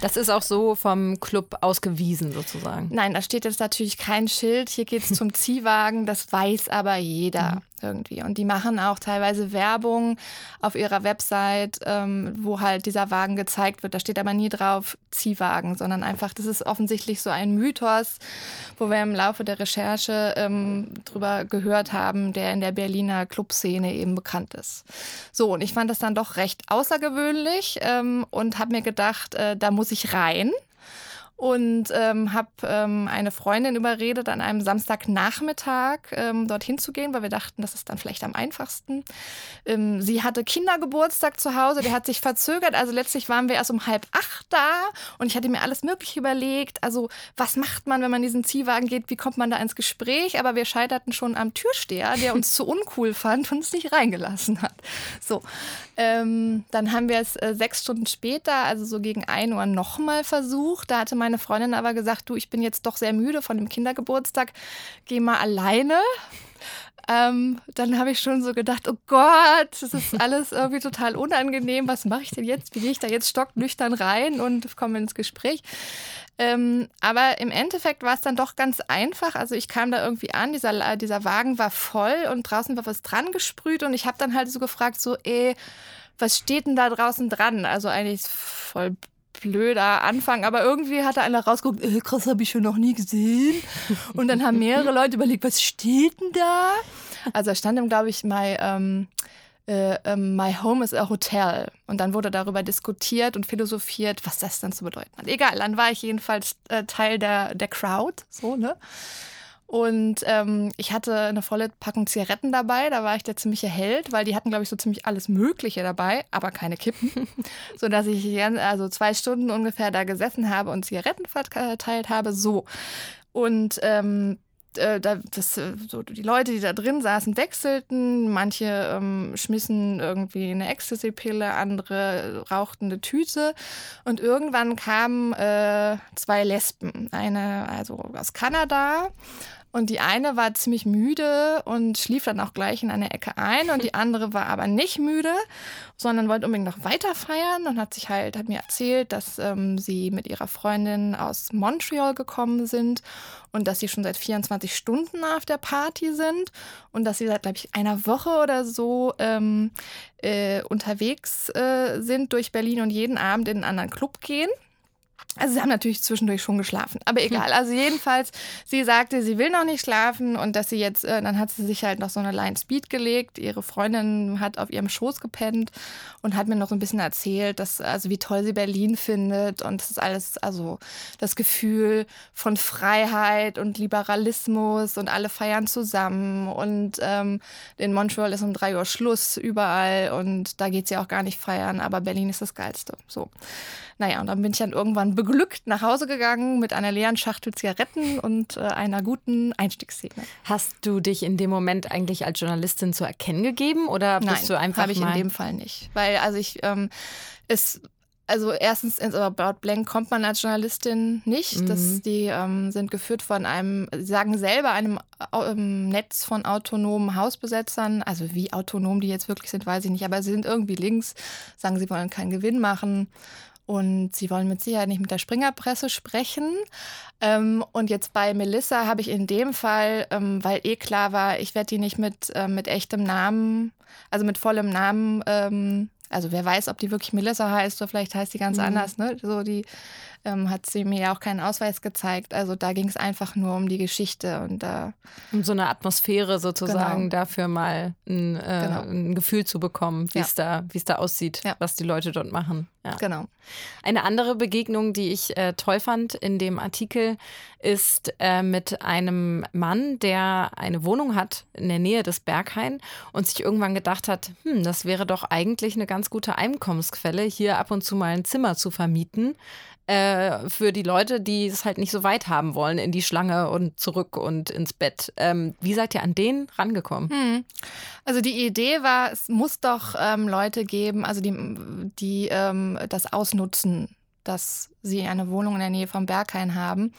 Das 0.01 0.17
ist 0.17 0.31
auch 0.31 0.43
so 0.43 0.75
vom 0.75 1.21
Club 1.21 1.57
ausgewiesen 1.61 2.33
sozusagen. 2.33 2.89
Nein, 2.91 3.15
da 3.15 3.23
steht 3.23 3.45
jetzt 3.45 3.61
natürlich 3.61 3.99
kein 3.99 4.29
Schild. 4.29 4.69
Hier 4.69 4.85
geht 4.85 5.05
es 5.05 5.17
zum 5.17 5.33
Ziehwagen. 5.33 6.07
Das 6.07 6.33
weiß 6.33 6.69
aber 6.69 6.97
jeder. 6.97 7.57
Mhm 7.57 7.72
irgendwie. 7.83 8.23
Und 8.23 8.39
die 8.39 8.45
machen 8.45 8.79
auch 8.79 8.99
teilweise 8.99 9.53
Werbung 9.53 10.17
auf 10.61 10.75
ihrer 10.75 11.03
Website, 11.03 11.81
ähm, 11.85 12.35
wo 12.39 12.61
halt 12.61 12.87
dieser 12.87 13.11
Wagen 13.11 13.37
gezeigt 13.37 13.83
wird. 13.83 13.95
Da 13.95 14.01
steht 14.01 14.19
aber 14.19 14.35
nie 14.35 14.49
drauf 14.49 14.97
Ziehwagen, 15.11 15.77
sondern 15.77 16.03
einfach, 16.03 16.33
das 16.35 16.47
ist 16.47 16.65
offensichtlich 16.65 17.23
so 17.23 17.31
ein 17.31 17.55
Mythos, 17.55 18.19
wo 18.79 18.91
wir 18.91 19.03
im 19.03 19.15
Laufe 19.15 19.45
der 19.45 19.59
Recherche 19.59 20.35
ähm, 20.37 20.89
drüber 21.05 21.45
gehört 21.45 21.93
haben, 21.93 22.33
der 22.33 22.53
in 22.53 22.61
der 22.61 22.73
Berliner 22.73 23.27
Clubszene 23.27 23.95
eben 23.95 24.15
bekannt 24.15 24.55
ist. 24.55 24.85
So, 25.33 25.53
und 25.53 25.61
ich 25.61 25.73
fand 25.73 25.91
das 25.91 25.99
dann 25.99 26.15
doch 26.15 26.37
recht 26.37 26.63
außergewöhnlich 26.69 27.79
ähm, 27.83 28.27
und 28.31 28.59
habe 28.59 28.73
mir 28.73 28.83
gedacht, 28.83 29.35
äh, 29.35 29.57
da 29.57 29.71
muss 29.71 29.93
ich 29.93 30.13
rein 30.13 30.53
und 31.43 31.87
ähm, 31.93 32.33
habe 32.35 32.51
ähm, 32.63 33.09
eine 33.09 33.33
Freundin 33.33 33.75
überredet, 33.75 34.29
an 34.29 34.41
einem 34.41 34.61
Samstagnachmittag 34.61 35.99
ähm, 36.13 36.47
dorthin 36.47 36.79
zu 36.79 36.93
gehen, 36.93 37.13
weil 37.13 37.23
wir 37.23 37.31
dachten, 37.31 37.63
das 37.63 37.75
ist 37.75 37.89
dann 37.89 37.99
vielleicht 37.99 38.23
am 38.23 38.33
einfachsten. 38.33 39.05
Ähm, 39.67 40.01
sie 40.01 40.23
hatte 40.23 40.45
Kindergeburtstag 40.45 41.41
zu 41.41 41.57
Hause, 41.57 41.83
der 41.83 41.91
hat 41.91 42.07
sich 42.07 42.21
verzögert. 42.21 42.77
Also 42.77 42.93
letztlich 42.93 43.29
waren 43.29 43.49
wir 43.49 43.57
erst 43.57 43.73
um 43.73 43.89
halb 43.89 44.07
acht 44.13 44.47
da 44.51 44.85
und 45.19 45.27
ich 45.27 45.37
hatte 45.37 45.49
mir 45.49 45.63
alles 45.63 45.83
Mögliche 45.83 46.21
überlegt. 46.21 46.81
Also 46.81 47.09
was 47.37 47.57
macht 47.57 47.89
man, 47.89 48.03
wenn 48.03 48.13
man 48.13 48.23
diesen 48.23 48.45
Ziehwagen 48.45 48.87
geht? 48.87 49.11
Wie 49.11 49.17
kommt 49.17 49.37
man 49.37 49.51
da 49.51 49.57
ins 49.57 49.75
Gespräch? 49.75 50.39
Aber 50.39 50.55
wir 50.55 50.65
scheiterten 50.65 51.13
schon 51.13 51.37
am 51.37 51.55
Türsteher, 51.55 52.15
der 52.19 52.35
uns 52.35 52.55
zu 52.55 52.65
uncool 52.69 53.15
fand 53.15 53.51
und 53.51 53.59
uns 53.59 53.73
nicht 53.73 53.91
reingelassen 53.91 54.63
hat. 54.63 54.75
So, 55.21 55.43
ähm, 55.97 56.65
dann 56.71 56.93
haben 56.93 57.09
wir 57.09 57.19
es 57.19 57.35
äh, 57.37 57.55
sechs 57.55 57.83
Stunden 57.83 58.07
später, 58.07 58.55
also 58.55 58.85
so 58.85 59.01
gegen 59.01 59.25
ein 59.25 59.53
Uhr, 59.53 59.67
nochmal 59.67 60.23
versucht. 60.23 60.91
Da 60.91 61.01
hatte 61.01 61.17
meine 61.17 61.32
meine 61.33 61.39
Freundin 61.39 61.73
aber 61.73 61.95
gesagt, 61.95 62.29
du, 62.29 62.37
ich 62.37 62.51
bin 62.51 62.61
jetzt 62.61 62.85
doch 62.85 62.99
sehr 62.99 63.15
müde 63.15 63.41
von 63.41 63.57
dem 63.57 63.71
Kindergeburtstag, 63.71 64.53
geh 65.07 65.19
mal 65.19 65.39
alleine. 65.39 65.99
Ähm, 67.09 67.59
dann 67.75 67.99
habe 67.99 68.11
ich 68.11 68.21
schon 68.21 68.43
so 68.43 68.53
gedacht, 68.53 68.87
oh 68.87 68.99
Gott, 69.07 69.69
das 69.71 69.95
ist 69.95 70.21
alles 70.21 70.53
irgendwie 70.53 70.81
total 70.81 71.17
unangenehm. 71.17 71.89
Was 71.89 72.05
mache 72.05 72.23
ich 72.23 72.31
denn 72.31 72.45
jetzt? 72.45 72.75
Wie 72.75 72.81
gehe 72.81 72.91
ich 72.91 72.99
da 72.99 73.09
jetzt 73.09 73.31
stocknüchtern 73.31 73.95
rein 73.95 74.41
und 74.41 74.77
komme 74.77 74.99
ins 74.99 75.15
Gespräch? 75.15 75.63
Ähm, 76.39 76.89
aber 77.01 77.41
im 77.41 77.51
Endeffekt 77.51 78.03
war 78.03 78.15
es 78.15 78.21
dann 78.21 78.37
doch 78.37 78.55
ganz 78.55 78.81
einfach. 78.81 79.35
Also 79.35 79.55
ich 79.55 79.69
kam 79.69 79.91
da 79.91 80.05
irgendwie 80.05 80.35
an, 80.35 80.53
dieser, 80.53 80.97
dieser 80.97 81.25
Wagen 81.25 81.59
war 81.59 81.71
voll 81.71 82.29
und 82.31 82.43
draußen 82.43 82.77
war 82.77 82.85
was 82.85 83.01
dran 83.01 83.33
gesprüht 83.33 83.83
und 83.83 83.95
ich 83.95 84.05
habe 84.05 84.19
dann 84.19 84.35
halt 84.35 84.51
so 84.51 84.61
gefragt, 84.61 85.01
so, 85.01 85.17
ey, 85.25 85.57
was 86.19 86.37
steht 86.37 86.67
denn 86.67 86.77
da 86.77 86.91
draußen 86.91 87.31
dran? 87.31 87.65
Also 87.65 87.89
eigentlich 87.89 88.23
voll 88.23 88.97
blöder 89.43 90.03
Anfang, 90.03 90.45
aber 90.45 90.63
irgendwie 90.63 91.03
hatte 91.05 91.21
einer 91.21 91.45
rausgeguckt, 91.45 91.85
äh, 91.85 92.01
krass, 92.01 92.27
habe 92.27 92.43
ich 92.43 92.51
schon 92.51 92.63
noch 92.63 92.77
nie 92.77 92.95
gesehen. 92.95 93.63
Und 94.15 94.29
dann 94.29 94.43
haben 94.43 94.59
mehrere 94.59 94.93
Leute 94.95 95.17
überlegt, 95.17 95.45
was 95.45 95.61
steht 95.61 96.21
denn 96.21 96.33
da? 96.33 96.71
Also 97.33 97.51
da 97.51 97.55
stand, 97.55 97.89
glaube 97.89 98.09
ich, 98.09 98.25
my, 98.25 98.57
ähm, 98.59 99.09
äh, 99.67 99.97
ähm, 100.05 100.37
my 100.37 100.55
home 100.55 100.85
is 100.85 100.95
a 100.95 101.09
hotel. 101.09 101.69
Und 101.87 101.99
dann 101.99 102.15
wurde 102.15 102.31
darüber 102.31 102.63
diskutiert 102.63 103.37
und 103.37 103.47
philosophiert, 103.47 104.25
was 104.25 104.39
das 104.39 104.61
dann 104.61 104.73
zu 104.73 104.85
bedeuten 104.85 105.11
hat. 105.17 105.27
Egal, 105.27 105.57
dann 105.59 105.77
war 105.77 105.91
ich 105.91 106.03
jedenfalls 106.03 106.57
äh, 106.69 106.85
Teil 106.85 107.19
der, 107.19 107.55
der 107.55 107.69
Crowd, 107.69 108.25
so, 108.31 108.57
ne? 108.57 108.77
Und 109.73 110.17
ähm, 110.27 110.71
ich 110.77 110.93
hatte 110.93 111.19
eine 111.19 111.41
volle 111.41 111.71
Packung 111.81 112.07
Zigaretten 112.07 112.53
dabei. 112.53 112.91
Da 112.91 113.05
war 113.05 113.17
ich 113.17 113.23
der 113.23 113.39
ziemliche 113.39 113.69
Held, 113.69 114.13
weil 114.13 114.27
die 114.27 114.37
hatten, 114.37 114.51
glaube 114.51 114.65
ich, 114.65 114.69
so 114.69 114.77
ziemlich 114.77 115.07
alles 115.07 115.31
Mögliche 115.31 115.83
dabei, 115.83 116.27
aber 116.31 116.51
keine 116.51 116.77
Kippen. 116.77 117.27
Sodass 117.79 118.07
ich 118.07 118.45
also 118.45 118.91
zwei 118.91 119.15
Stunden 119.15 119.51
ungefähr 119.51 119.91
da 119.91 120.05
gesessen 120.05 120.55
habe 120.55 120.69
und 120.71 120.85
Zigaretten 120.85 121.25
verteilt 121.25 122.11
habe. 122.11 122.35
So. 122.35 122.67
Und 123.33 123.81
ähm, 123.83 124.37
äh, 124.77 125.01
das, 125.01 125.57
äh, 125.57 125.73
so 125.89 126.03
die 126.03 126.21
Leute, 126.21 126.53
die 126.53 126.61
da 126.61 126.75
drin 126.75 127.01
saßen, 127.01 127.39
wechselten. 127.39 128.29
Manche 128.29 128.91
ähm, 128.95 129.33
schmissen 129.37 130.01
irgendwie 130.01 130.51
eine 130.51 130.69
Ecstasy-Pille, 130.69 131.55
andere 131.55 132.45
rauchten 132.51 132.87
eine 132.87 133.01
Tüte. 133.01 133.55
Und 134.05 134.21
irgendwann 134.21 134.77
kamen 134.77 135.33
äh, 135.33 135.97
zwei 136.15 136.45
Lesben. 136.45 137.09
Eine 137.11 137.71
also 137.71 137.97
aus 138.15 138.35
Kanada 138.35 139.09
und 139.73 139.89
die 139.89 140.01
eine 140.01 140.37
war 140.37 140.53
ziemlich 140.53 140.85
müde 140.85 141.63
und 141.65 141.97
schlief 141.97 142.25
dann 142.25 142.41
auch 142.41 142.53
gleich 142.53 142.83
in 142.83 142.91
eine 142.91 143.11
Ecke 143.11 143.39
ein. 143.39 143.71
Und 143.71 143.83
die 143.83 143.95
andere 143.95 144.35
war 144.35 144.47
aber 144.47 144.67
nicht 144.67 144.99
müde, 144.99 145.33
sondern 145.97 146.29
wollte 146.29 146.45
unbedingt 146.45 146.69
noch 146.69 146.85
weiter 146.85 147.15
feiern 147.15 147.67
und 147.67 147.79
hat 147.79 147.95
sich 147.95 148.11
halt, 148.11 148.37
hat 148.37 148.49
mir 148.49 148.59
erzählt, 148.59 149.13
dass 149.13 149.39
ähm, 149.39 149.79
sie 149.79 150.11
mit 150.11 150.29
ihrer 150.29 150.47
Freundin 150.47 151.15
aus 151.15 151.53
Montreal 151.55 152.15
gekommen 152.15 152.67
sind 152.67 153.03
und 153.53 153.67
dass 153.67 153.81
sie 153.81 153.89
schon 153.89 154.05
seit 154.05 154.19
24 154.19 154.77
Stunden 154.77 155.25
auf 155.25 155.47
der 155.47 155.59
Party 155.59 156.13
sind 156.13 156.53
und 156.93 157.05
dass 157.05 157.17
sie 157.19 157.27
seit, 157.27 157.43
glaube 157.43 157.57
ich, 157.57 157.75
einer 157.75 158.07
Woche 158.07 158.43
oder 158.43 158.67
so 158.67 159.15
ähm, 159.19 159.71
äh, 160.19 160.63
unterwegs 160.65 161.49
äh, 161.51 162.03
sind 162.03 162.35
durch 162.35 162.53
Berlin 162.53 162.83
und 162.83 162.91
jeden 162.91 163.17
Abend 163.17 163.49
in 163.49 163.59
einen 163.59 163.65
anderen 163.65 163.91
Club 163.91 164.21
gehen. 164.21 164.51
Also 165.39 165.55
sie 165.55 165.61
haben 165.61 165.71
natürlich 165.71 166.03
zwischendurch 166.03 166.43
schon 166.43 166.59
geschlafen, 166.59 167.01
aber 167.07 167.21
hm. 167.21 167.29
egal. 167.29 167.53
Also 167.53 167.73
jedenfalls, 167.73 168.33
sie 168.67 168.85
sagte, 168.85 169.23
sie 169.23 169.39
will 169.39 169.49
noch 169.49 169.65
nicht 169.65 169.81
schlafen 169.81 170.37
und 170.37 170.55
dass 170.55 170.69
sie 170.69 170.77
jetzt, 170.77 171.05
äh, 171.05 171.23
dann 171.23 171.39
hat 171.39 171.51
sie 171.51 171.65
sich 171.65 171.85
halt 171.85 172.01
noch 172.01 172.11
so 172.11 172.21
eine 172.21 172.33
Line 172.33 172.57
Speed 172.57 172.91
gelegt. 172.91 173.39
Ihre 173.39 173.63
Freundin 173.63 174.41
hat 174.41 174.59
auf 174.59 174.71
ihrem 174.71 174.91
Schoß 174.91 175.21
gepennt 175.21 175.73
und 176.21 176.37
hat 176.37 176.49
mir 176.49 176.57
noch 176.57 176.69
so 176.69 176.75
ein 176.75 176.79
bisschen 176.79 177.01
erzählt, 177.01 177.61
dass, 177.61 177.81
also 177.81 178.11
wie 178.11 178.19
toll 178.19 178.45
sie 178.45 178.53
Berlin 178.53 178.97
findet 178.97 179.63
und 179.63 179.81
das 179.81 179.91
ist 179.91 180.03
alles, 180.03 180.37
also 180.39 180.79
das 181.19 181.35
Gefühl 181.35 182.07
von 182.35 182.59
Freiheit 182.59 183.57
und 183.57 183.79
Liberalismus 183.79 184.99
und 184.99 185.09
alle 185.09 185.31
feiern 185.31 185.67
zusammen 185.67 186.49
und 186.49 186.99
ähm, 187.01 187.41
in 187.79 187.95
Montreal 187.95 188.35
ist 188.35 188.43
um 188.43 188.53
drei 188.53 188.77
Uhr 188.77 188.85
Schluss 188.85 189.39
überall 189.39 190.13
und 190.13 190.61
da 190.61 190.69
geht 190.69 190.89
sie 190.89 190.99
auch 190.99 191.09
gar 191.09 191.23
nicht 191.23 191.39
feiern, 191.39 191.81
aber 191.81 192.03
Berlin 192.03 192.29
ist 192.29 192.43
das 192.43 192.55
Geilste. 192.55 192.99
So. 193.09 193.31
Naja, 193.99 194.21
und 194.21 194.27
dann 194.27 194.43
bin 194.43 194.51
ich 194.51 194.59
dann 194.59 194.73
irgendwann 194.73 195.15
beglückt 195.23 195.67
nach 195.67 195.83
Hause 195.83 196.07
gegangen 196.07 196.59
mit 196.59 196.73
einer 196.73 196.91
leeren 196.91 197.17
Schachtel 197.17 197.55
Zigaretten 197.55 198.19
und 198.19 198.57
äh, 198.57 198.61
einer 198.61 199.03
guten 199.03 199.53
Einstiegsszene. 199.53 200.15
Hast 200.45 200.75
du 200.83 201.01
dich 201.01 201.23
in 201.23 201.37
dem 201.37 201.51
Moment 201.51 201.93
eigentlich 201.93 202.27
als 202.27 202.41
Journalistin 202.41 202.93
zu 202.93 203.05
erkennen 203.05 203.43
gegeben 203.43 203.89
oder 203.89 204.21
bist 204.21 204.33
Nein, 204.33 204.47
du 204.49 204.59
einfach 204.59 204.83
habe 204.83 204.93
ich 204.93 205.01
in 205.01 205.13
dem 205.15 205.31
Fall 205.31 205.53
nicht, 205.53 205.91
weil 205.95 206.17
also 206.17 206.39
ich 206.39 206.59
ähm, 206.63 206.91
es 207.49 207.81
also 208.29 208.53
erstens 208.53 208.99
ins 208.99 209.15
About 209.15 209.61
Blank 209.61 209.87
kommt 209.87 210.11
man 210.11 210.25
als 210.25 210.41
Journalistin 210.41 211.23
nicht. 211.25 211.61
Mhm. 211.61 211.67
Das, 211.67 212.01
die 212.01 212.27
ähm, 212.27 212.71
sind 212.71 212.91
geführt 212.91 213.21
von 213.21 213.45
einem, 213.45 213.89
sie 213.93 214.05
sagen 214.05 214.39
selber, 214.39 214.71
einem 214.71 214.99
ähm, 215.35 215.89
Netz 215.89 216.25
von 216.25 216.45
autonomen 216.47 217.15
Hausbesetzern. 217.15 218.03
Also 218.03 218.33
wie 218.33 218.53
autonom 218.53 219.01
die 219.01 219.09
jetzt 219.09 219.29
wirklich 219.29 219.51
sind, 219.51 219.67
weiß 219.67 219.85
ich 219.85 219.91
nicht. 219.91 220.05
Aber 220.05 220.23
sie 220.23 220.31
sind 220.31 220.47
irgendwie 220.47 220.77
links, 220.77 221.15
sagen, 221.59 221.79
sie 221.79 221.91
wollen 221.91 222.11
keinen 222.11 222.31
Gewinn 222.31 222.59
machen 222.59 223.09
und 223.73 224.15
sie 224.15 224.29
wollen 224.29 224.49
mit 224.49 224.61
Sicherheit 224.61 224.89
nicht 224.89 225.01
mit 225.01 225.11
der 225.11 225.17
Springerpresse 225.17 225.89
sprechen. 225.89 226.47
Ähm, 227.23 227.65
und 227.73 227.89
jetzt 227.89 228.13
bei 228.13 228.35
Melissa 228.35 228.85
habe 228.87 229.01
ich 229.01 229.09
in 229.09 229.27
dem 229.27 229.55
Fall, 229.55 230.07
ähm, 230.11 230.45
weil 230.45 230.61
eh 230.63 230.77
klar 230.77 231.13
war, 231.13 231.41
ich 231.41 231.55
werde 231.55 231.69
die 231.69 231.79
nicht 231.79 231.97
mit, 231.97 232.29
äh, 232.35 232.49
mit 232.49 232.69
echtem 232.69 233.03
Namen, 233.03 233.73
also 234.11 234.27
mit 234.27 234.37
vollem 234.37 234.69
Namen, 234.69 235.25
ähm, 235.27 235.89
also 236.11 236.33
wer 236.33 236.45
weiß, 236.45 236.69
ob 236.69 236.77
die 236.77 236.91
wirklich 236.91 237.15
Melissa 237.15 237.51
heißt 237.51 237.81
oder 237.81 237.89
vielleicht 237.89 238.15
heißt 238.15 238.35
die 238.35 238.39
ganz 238.39 238.59
mhm. 238.59 238.65
anders, 238.65 238.99
ne? 238.99 239.17
So 239.23 239.43
die 239.43 239.65
ähm, 240.25 240.51
hat 240.51 240.67
sie 240.67 240.85
mir 240.85 241.01
ja 241.01 241.15
auch 241.15 241.21
keinen 241.21 241.41
Ausweis 241.41 241.81
gezeigt. 241.81 242.35
Also 242.35 242.55
da 242.55 242.73
ging 242.73 242.89
es 242.89 242.97
einfach 242.97 243.35
nur 243.35 243.57
um 243.57 243.69
die 243.69 243.79
Geschichte 243.79 244.41
und 244.43 244.63
da. 244.63 244.93
Um 245.33 245.43
so 245.43 245.53
eine 245.53 245.69
Atmosphäre 245.69 246.39
sozusagen 246.39 247.11
genau. 247.11 247.21
dafür 247.21 247.49
mal 247.49 247.95
ein, 248.09 248.37
äh, 248.37 248.67
genau. 248.69 248.83
ein, 248.83 249.15
Gefühl 249.15 249.45
zu 249.45 249.59
bekommen, 249.59 250.09
wie 250.13 250.21
es 250.21 250.37
ja. 250.37 250.63
da, 250.63 250.81
da 250.85 250.95
aussieht, 250.97 251.43
ja. 251.45 251.57
was 251.59 251.75
die 251.75 251.85
Leute 251.85 252.13
dort 252.13 252.31
machen. 252.31 252.69
Ja. 252.85 252.97
Genau. 252.97 253.27
Eine 253.83 254.03
andere 254.03 254.35
Begegnung, 254.35 254.93
die 254.93 255.13
ich 255.13 255.37
äh, 255.37 255.53
toll 255.53 255.79
fand 255.79 256.15
in 256.15 256.39
dem 256.39 256.59
Artikel, 256.59 257.17
ist 257.61 258.13
äh, 258.19 258.43
mit 258.43 258.83
einem 258.83 259.45
Mann, 259.53 260.01
der 260.01 260.51
eine 260.57 260.85
Wohnung 260.85 261.15
hat 261.15 261.45
in 261.53 261.69
der 261.69 261.79
Nähe 261.79 262.03
des 262.03 262.19
Berghain 262.19 262.81
und 263.13 263.29
sich 263.29 263.41
irgendwann 263.41 263.75
gedacht 263.75 264.09
hat, 264.09 264.33
hm, 264.43 264.65
das 264.65 264.85
wäre 264.85 265.07
doch 265.07 265.23
eigentlich 265.23 265.77
eine 265.77 265.87
ganz 265.87 266.11
gute 266.11 266.37
Einkommensquelle, 266.37 267.23
hier 267.23 267.59
ab 267.59 267.71
und 267.71 267.85
zu 267.85 267.95
mal 267.95 268.15
ein 268.15 268.25
Zimmer 268.25 268.57
zu 268.57 268.73
vermieten 268.73 269.37
äh, 269.87 270.49
für 270.49 270.73
die 270.73 270.83
Leute, 270.83 271.21
die 271.21 271.47
es 271.47 271.65
halt 271.65 271.79
nicht 271.79 271.91
so 271.91 272.03
weit 272.05 272.29
haben 272.29 272.55
wollen, 272.55 272.79
in 272.79 272.93
die 272.93 273.03
Schlange 273.03 273.51
und 273.51 273.79
zurück 273.81 274.17
und 274.17 274.51
ins 274.51 274.73
Bett. 274.73 275.13
Ähm, 275.17 275.55
wie 275.61 275.75
seid 275.75 275.95
ihr 275.95 276.03
an 276.03 276.15
den 276.15 276.47
rangekommen? 276.57 277.11
Hm. 277.11 277.45
Also 278.05 278.21
die 278.21 278.47
Idee 278.47 278.83
war, 278.83 279.13
es 279.13 279.29
muss 279.29 279.61
doch 279.61 279.95
ähm, 279.99 280.29
Leute 280.29 280.65
geben, 280.65 281.05
also 281.05 281.21
die, 281.21 281.35
die 281.99 282.29
ähm, 282.31 282.79
das 282.89 283.13
ausnutzen, 283.13 283.97
dass 284.25 284.71
sie 284.83 285.03
eine 285.03 285.29
Wohnung 285.29 285.55
in 285.55 285.61
der 285.61 285.71
Nähe 285.71 285.87
vom 285.87 286.07
Berghain 286.07 286.55
haben. 286.55 286.95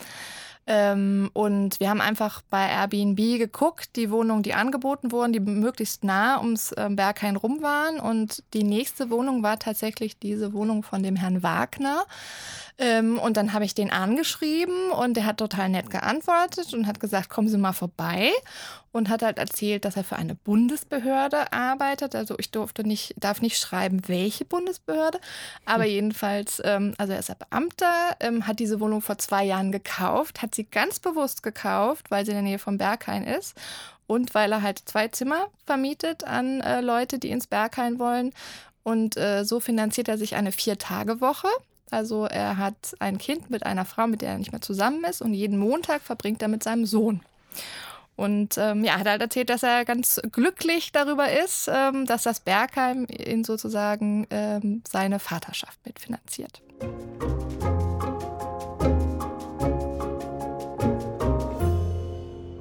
Ähm, 0.66 1.30
und 1.34 1.80
wir 1.80 1.90
haben 1.90 2.00
einfach 2.00 2.42
bei 2.50 2.70
Airbnb 2.70 3.18
geguckt, 3.38 3.96
die 3.96 4.10
Wohnungen, 4.10 4.44
die 4.44 4.54
angeboten 4.54 5.12
wurden, 5.12 5.34
die 5.34 5.40
möglichst 5.40 6.04
nah 6.04 6.40
ums 6.40 6.74
ähm, 6.78 6.96
Berghain 6.96 7.36
rum 7.36 7.62
waren. 7.62 8.00
Und 8.00 8.44
die 8.54 8.64
nächste 8.64 9.10
Wohnung 9.10 9.44
war 9.44 9.60
tatsächlich 9.60 10.18
diese 10.20 10.54
Wohnung 10.54 10.84
von 10.84 11.04
dem 11.04 11.16
Herrn 11.16 11.44
Wagner. 11.44 12.06
Ähm, 12.78 13.20
und 13.20 13.38
dann 13.38 13.54
habe 13.54 13.66
ich 13.66 13.76
den 13.76 13.92
angeschrieben 13.92 14.92
und 14.92 15.16
der 15.16 15.26
hat 15.26 15.38
total 15.38 15.70
nett 15.70 15.90
geantwortet 15.90 16.74
und 16.74 16.88
hat 16.88 17.00
gesagt, 17.00 17.30
kommen 17.30 17.48
Sie 17.48 17.58
mal 17.58 17.74
vorbei. 17.74 18.32
Und 18.92 19.10
hat 19.10 19.24
halt 19.24 19.40
erzählt, 19.40 19.86
dass 19.86 19.98
er 19.98 20.04
für 20.04 20.18
eine 20.18 20.36
Bundesbehörde 20.36 21.52
arbeitet. 21.52 22.16
Also 22.16 22.36
ich 22.38 22.52
durfte 22.52 22.88
nicht, 22.88 23.16
darf 23.18 23.42
nicht 23.42 23.58
schreiben, 23.58 24.08
welche 24.08 24.46
Bundesbehörde. 24.46 25.20
Aber 25.66 25.86
hm. 25.86 25.90
jedenfalls, 25.90 26.62
ähm, 26.64 26.94
also 27.00 27.14
er 27.14 27.18
ist 27.18 27.32
ein 27.32 27.38
Beamter, 27.40 28.16
ähm, 28.20 28.46
hat 28.46 28.60
diese 28.60 28.80
Wohnung 28.80 29.02
vor 29.02 29.18
zwei 29.18 29.46
Jahren 29.46 29.72
gekauft, 29.72 30.44
hat 30.44 30.53
sie 30.56 30.66
ganz 30.66 31.00
bewusst 31.00 31.44
gekauft, 31.44 32.12
weil 32.12 32.26
sie 32.26 32.32
in 32.32 32.38
der 32.38 32.44
Nähe 32.44 32.60
vom 32.60 32.78
Berghain 32.78 33.24
ist. 33.24 33.56
Und 34.08 34.36
weil 34.36 34.52
er 34.52 34.62
halt 34.62 34.84
zwei 34.86 35.08
Zimmer 35.08 35.48
vermietet 35.66 36.24
an 36.24 36.62
äh, 36.62 36.82
Leute, 36.82 37.20
die 37.20 37.30
ins 37.30 37.48
Berghain 37.48 38.00
wollen. 38.00 38.34
Und 38.84 39.16
äh, 39.18 39.46
so 39.46 39.60
finanziert 39.60 40.10
er 40.10 40.18
sich 40.18 40.36
eine 40.36 40.52
Vier-Tage-Woche. 40.52 41.48
Also 41.90 42.26
er 42.26 42.58
hat 42.58 42.96
ein 43.00 43.18
Kind 43.18 43.50
mit 43.50 43.66
einer 43.66 43.86
Frau, 43.86 44.08
mit 44.08 44.22
der 44.22 44.32
er 44.32 44.38
nicht 44.40 44.52
mehr 44.52 44.62
zusammen 44.62 45.04
ist 45.04 45.22
und 45.22 45.34
jeden 45.34 45.58
Montag 45.58 46.02
verbringt 46.02 46.42
er 46.42 46.48
mit 46.48 46.64
seinem 46.64 46.86
Sohn. 46.86 47.22
Und 48.16 48.58
ähm, 48.58 48.84
ja, 48.84 49.00
hat 49.00 49.08
halt 49.08 49.22
erzählt, 49.22 49.50
dass 49.50 49.64
er 49.64 49.86
ganz 49.86 50.22
glücklich 50.32 50.92
darüber 50.92 51.32
ist, 51.32 51.70
ähm, 51.72 52.06
dass 52.06 52.24
das 52.24 52.40
Bergheim 52.40 53.08
ihn 53.10 53.44
sozusagen 53.44 54.28
ähm, 54.30 54.84
seine 54.88 55.20
Vaterschaft 55.20 55.80
mitfinanziert. 55.86 56.62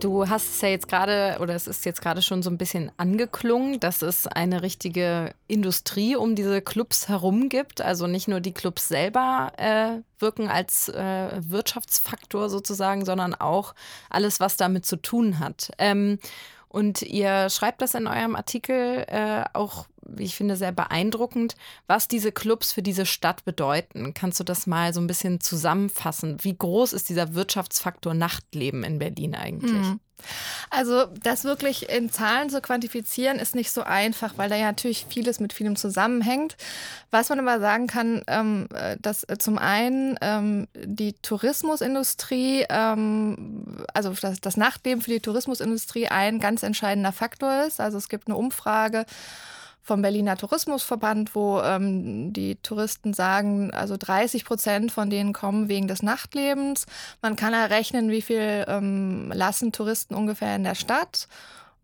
Du 0.02 0.28
hast 0.28 0.56
es 0.56 0.60
ja 0.62 0.68
jetzt 0.68 0.88
gerade, 0.88 1.36
oder 1.38 1.54
es 1.54 1.68
ist 1.68 1.84
jetzt 1.84 2.02
gerade 2.02 2.22
schon 2.22 2.42
so 2.42 2.50
ein 2.50 2.58
bisschen 2.58 2.90
angeklungen, 2.96 3.78
dass 3.78 4.02
es 4.02 4.26
eine 4.26 4.60
richtige 4.62 5.32
Industrie 5.46 6.16
um 6.16 6.34
diese 6.34 6.60
Clubs 6.60 7.08
herum 7.08 7.48
gibt. 7.48 7.80
Also 7.80 8.08
nicht 8.08 8.26
nur 8.26 8.40
die 8.40 8.52
Clubs 8.52 8.88
selber 8.88 9.52
äh, 9.58 10.00
wirken 10.18 10.48
als 10.48 10.88
äh, 10.88 11.40
Wirtschaftsfaktor 11.48 12.50
sozusagen, 12.50 13.04
sondern 13.04 13.32
auch 13.36 13.76
alles, 14.10 14.40
was 14.40 14.56
damit 14.56 14.86
zu 14.86 14.96
tun 14.96 15.38
hat. 15.38 15.70
Ähm, 15.78 16.18
und 16.66 17.02
ihr 17.02 17.48
schreibt 17.48 17.80
das 17.80 17.94
in 17.94 18.08
eurem 18.08 18.34
Artikel 18.34 19.04
äh, 19.06 19.44
auch, 19.52 19.86
wie 20.06 20.24
ich 20.24 20.36
finde, 20.36 20.56
sehr 20.56 20.72
beeindruckend, 20.72 21.56
was 21.86 22.08
diese 22.08 22.32
Clubs 22.32 22.72
für 22.72 22.82
diese 22.82 23.06
Stadt 23.06 23.44
bedeuten. 23.44 24.14
Kannst 24.14 24.40
du 24.40 24.44
das 24.44 24.66
mal 24.66 24.92
so 24.92 25.00
ein 25.00 25.06
bisschen 25.06 25.40
zusammenfassen? 25.40 26.38
Wie 26.42 26.56
groß 26.56 26.92
ist 26.92 27.08
dieser 27.08 27.34
Wirtschaftsfaktor 27.34 28.14
Nachtleben 28.14 28.84
in 28.84 28.98
Berlin 28.98 29.34
eigentlich? 29.34 29.72
Mhm. 29.72 30.00
Also 30.70 31.06
das 31.22 31.44
wirklich 31.44 31.88
in 31.88 32.10
Zahlen 32.10 32.50
zu 32.50 32.60
quantifizieren, 32.60 33.38
ist 33.38 33.54
nicht 33.54 33.70
so 33.72 33.82
einfach, 33.82 34.34
weil 34.36 34.48
da 34.48 34.56
ja 34.56 34.66
natürlich 34.66 35.06
vieles 35.08 35.40
mit 35.40 35.52
vielem 35.52 35.76
zusammenhängt. 35.76 36.56
Was 37.10 37.28
man 37.28 37.40
aber 37.40 37.60
sagen 37.60 37.86
kann, 37.86 38.22
ähm, 38.26 38.68
äh, 38.74 38.96
dass 39.00 39.24
äh, 39.24 39.38
zum 39.38 39.58
einen 39.58 40.16
ähm, 40.20 40.68
die 40.74 41.14
Tourismusindustrie, 41.14 42.66
ähm, 42.68 43.84
also 43.92 44.10
das, 44.20 44.40
das 44.40 44.56
Nachtleben 44.56 45.02
für 45.02 45.10
die 45.10 45.20
Tourismusindustrie 45.20 46.08
ein 46.08 46.38
ganz 46.38 46.62
entscheidender 46.62 47.12
Faktor 47.12 47.64
ist. 47.66 47.80
Also 47.80 47.98
es 47.98 48.08
gibt 48.08 48.28
eine 48.28 48.36
Umfrage, 48.36 49.06
vom 49.82 50.00
Berliner 50.00 50.36
Tourismusverband, 50.36 51.34
wo 51.34 51.60
ähm, 51.60 52.32
die 52.32 52.56
Touristen 52.56 53.12
sagen, 53.12 53.72
also 53.72 53.96
30 53.98 54.44
Prozent 54.44 54.92
von 54.92 55.10
denen 55.10 55.32
kommen 55.32 55.68
wegen 55.68 55.88
des 55.88 56.02
Nachtlebens. 56.02 56.86
Man 57.20 57.34
kann 57.34 57.52
errechnen, 57.52 58.08
wie 58.08 58.22
viel 58.22 58.64
ähm, 58.68 59.32
lassen 59.34 59.72
Touristen 59.72 60.14
ungefähr 60.14 60.54
in 60.54 60.64
der 60.64 60.76
Stadt. 60.76 61.26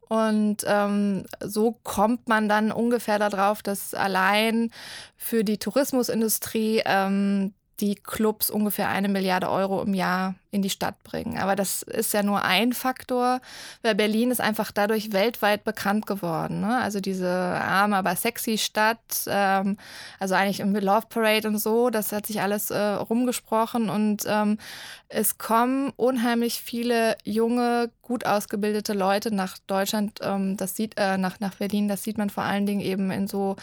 Und 0.09 0.65
ähm, 0.67 1.25
so 1.41 1.77
kommt 1.83 2.29
man 2.29 2.49
dann 2.49 2.73
ungefähr 2.73 3.19
darauf, 3.19 3.63
dass 3.63 3.93
allein 3.95 4.71
für 5.17 5.45
die 5.45 5.59
Tourismusindustrie 5.59 6.83
ähm, 6.87 7.53
die 7.81 7.95
Clubs 7.95 8.49
ungefähr 8.49 8.89
eine 8.89 9.09
Milliarde 9.09 9.51
Euro 9.51 9.83
im 9.83 9.95
Jahr 9.95 10.35
in 10.51 10.63
die 10.63 10.71
Stadt 10.71 11.03
bringen. 11.05 11.39
Aber 11.39 11.57
das 11.57 11.83
ist 11.83 12.15
ja 12.15 12.23
nur 12.23 12.43
ein 12.43 12.73
Faktor, 12.73 13.41
weil 13.83 13.95
Berlin 13.95 14.31
ist 14.31 14.41
einfach 14.41 14.73
dadurch 14.73 15.13
weltweit 15.13 15.65
bekannt 15.65 16.07
geworden. 16.07 16.61
Ne? 16.61 16.79
Also 16.79 17.01
diese 17.01 17.29
arme, 17.29 17.97
aber 17.97 18.17
sexy 18.17 18.57
Stadt, 18.57 18.99
ähm, 19.27 19.77
also 20.19 20.35
eigentlich 20.35 20.61
im 20.61 20.75
Love 20.75 21.07
Parade 21.11 21.49
und 21.49 21.59
so, 21.59 21.91
das 21.91 22.13
hat 22.13 22.27
sich 22.27 22.41
alles 22.41 22.71
äh, 22.71 22.79
rumgesprochen 22.79 23.91
und 23.91 24.25
ähm, 24.27 24.59
es 25.11 25.39
kommen 25.39 25.93
unheimlich 25.97 26.61
viele 26.61 27.17
junge, 27.25 27.91
gut 28.03 28.27
ausgebildete 28.27 28.93
Leute 28.93 29.35
nach 29.35 29.57
Deutschland, 29.67 30.21
ähm, 30.23 30.57
das 30.59 30.77
sieht, 30.77 30.95
äh, 30.99 31.17
nach, 31.17 31.41
nach 31.41 31.55
Berlin, 31.55 31.89
das 31.89 32.03
sieht 32.03 32.19
man 32.19 32.29
vor 32.29 32.45
allen 32.45 32.67
Dingen 32.67 32.81
eben 32.81 33.11
in 33.11 33.27
so 33.27 33.57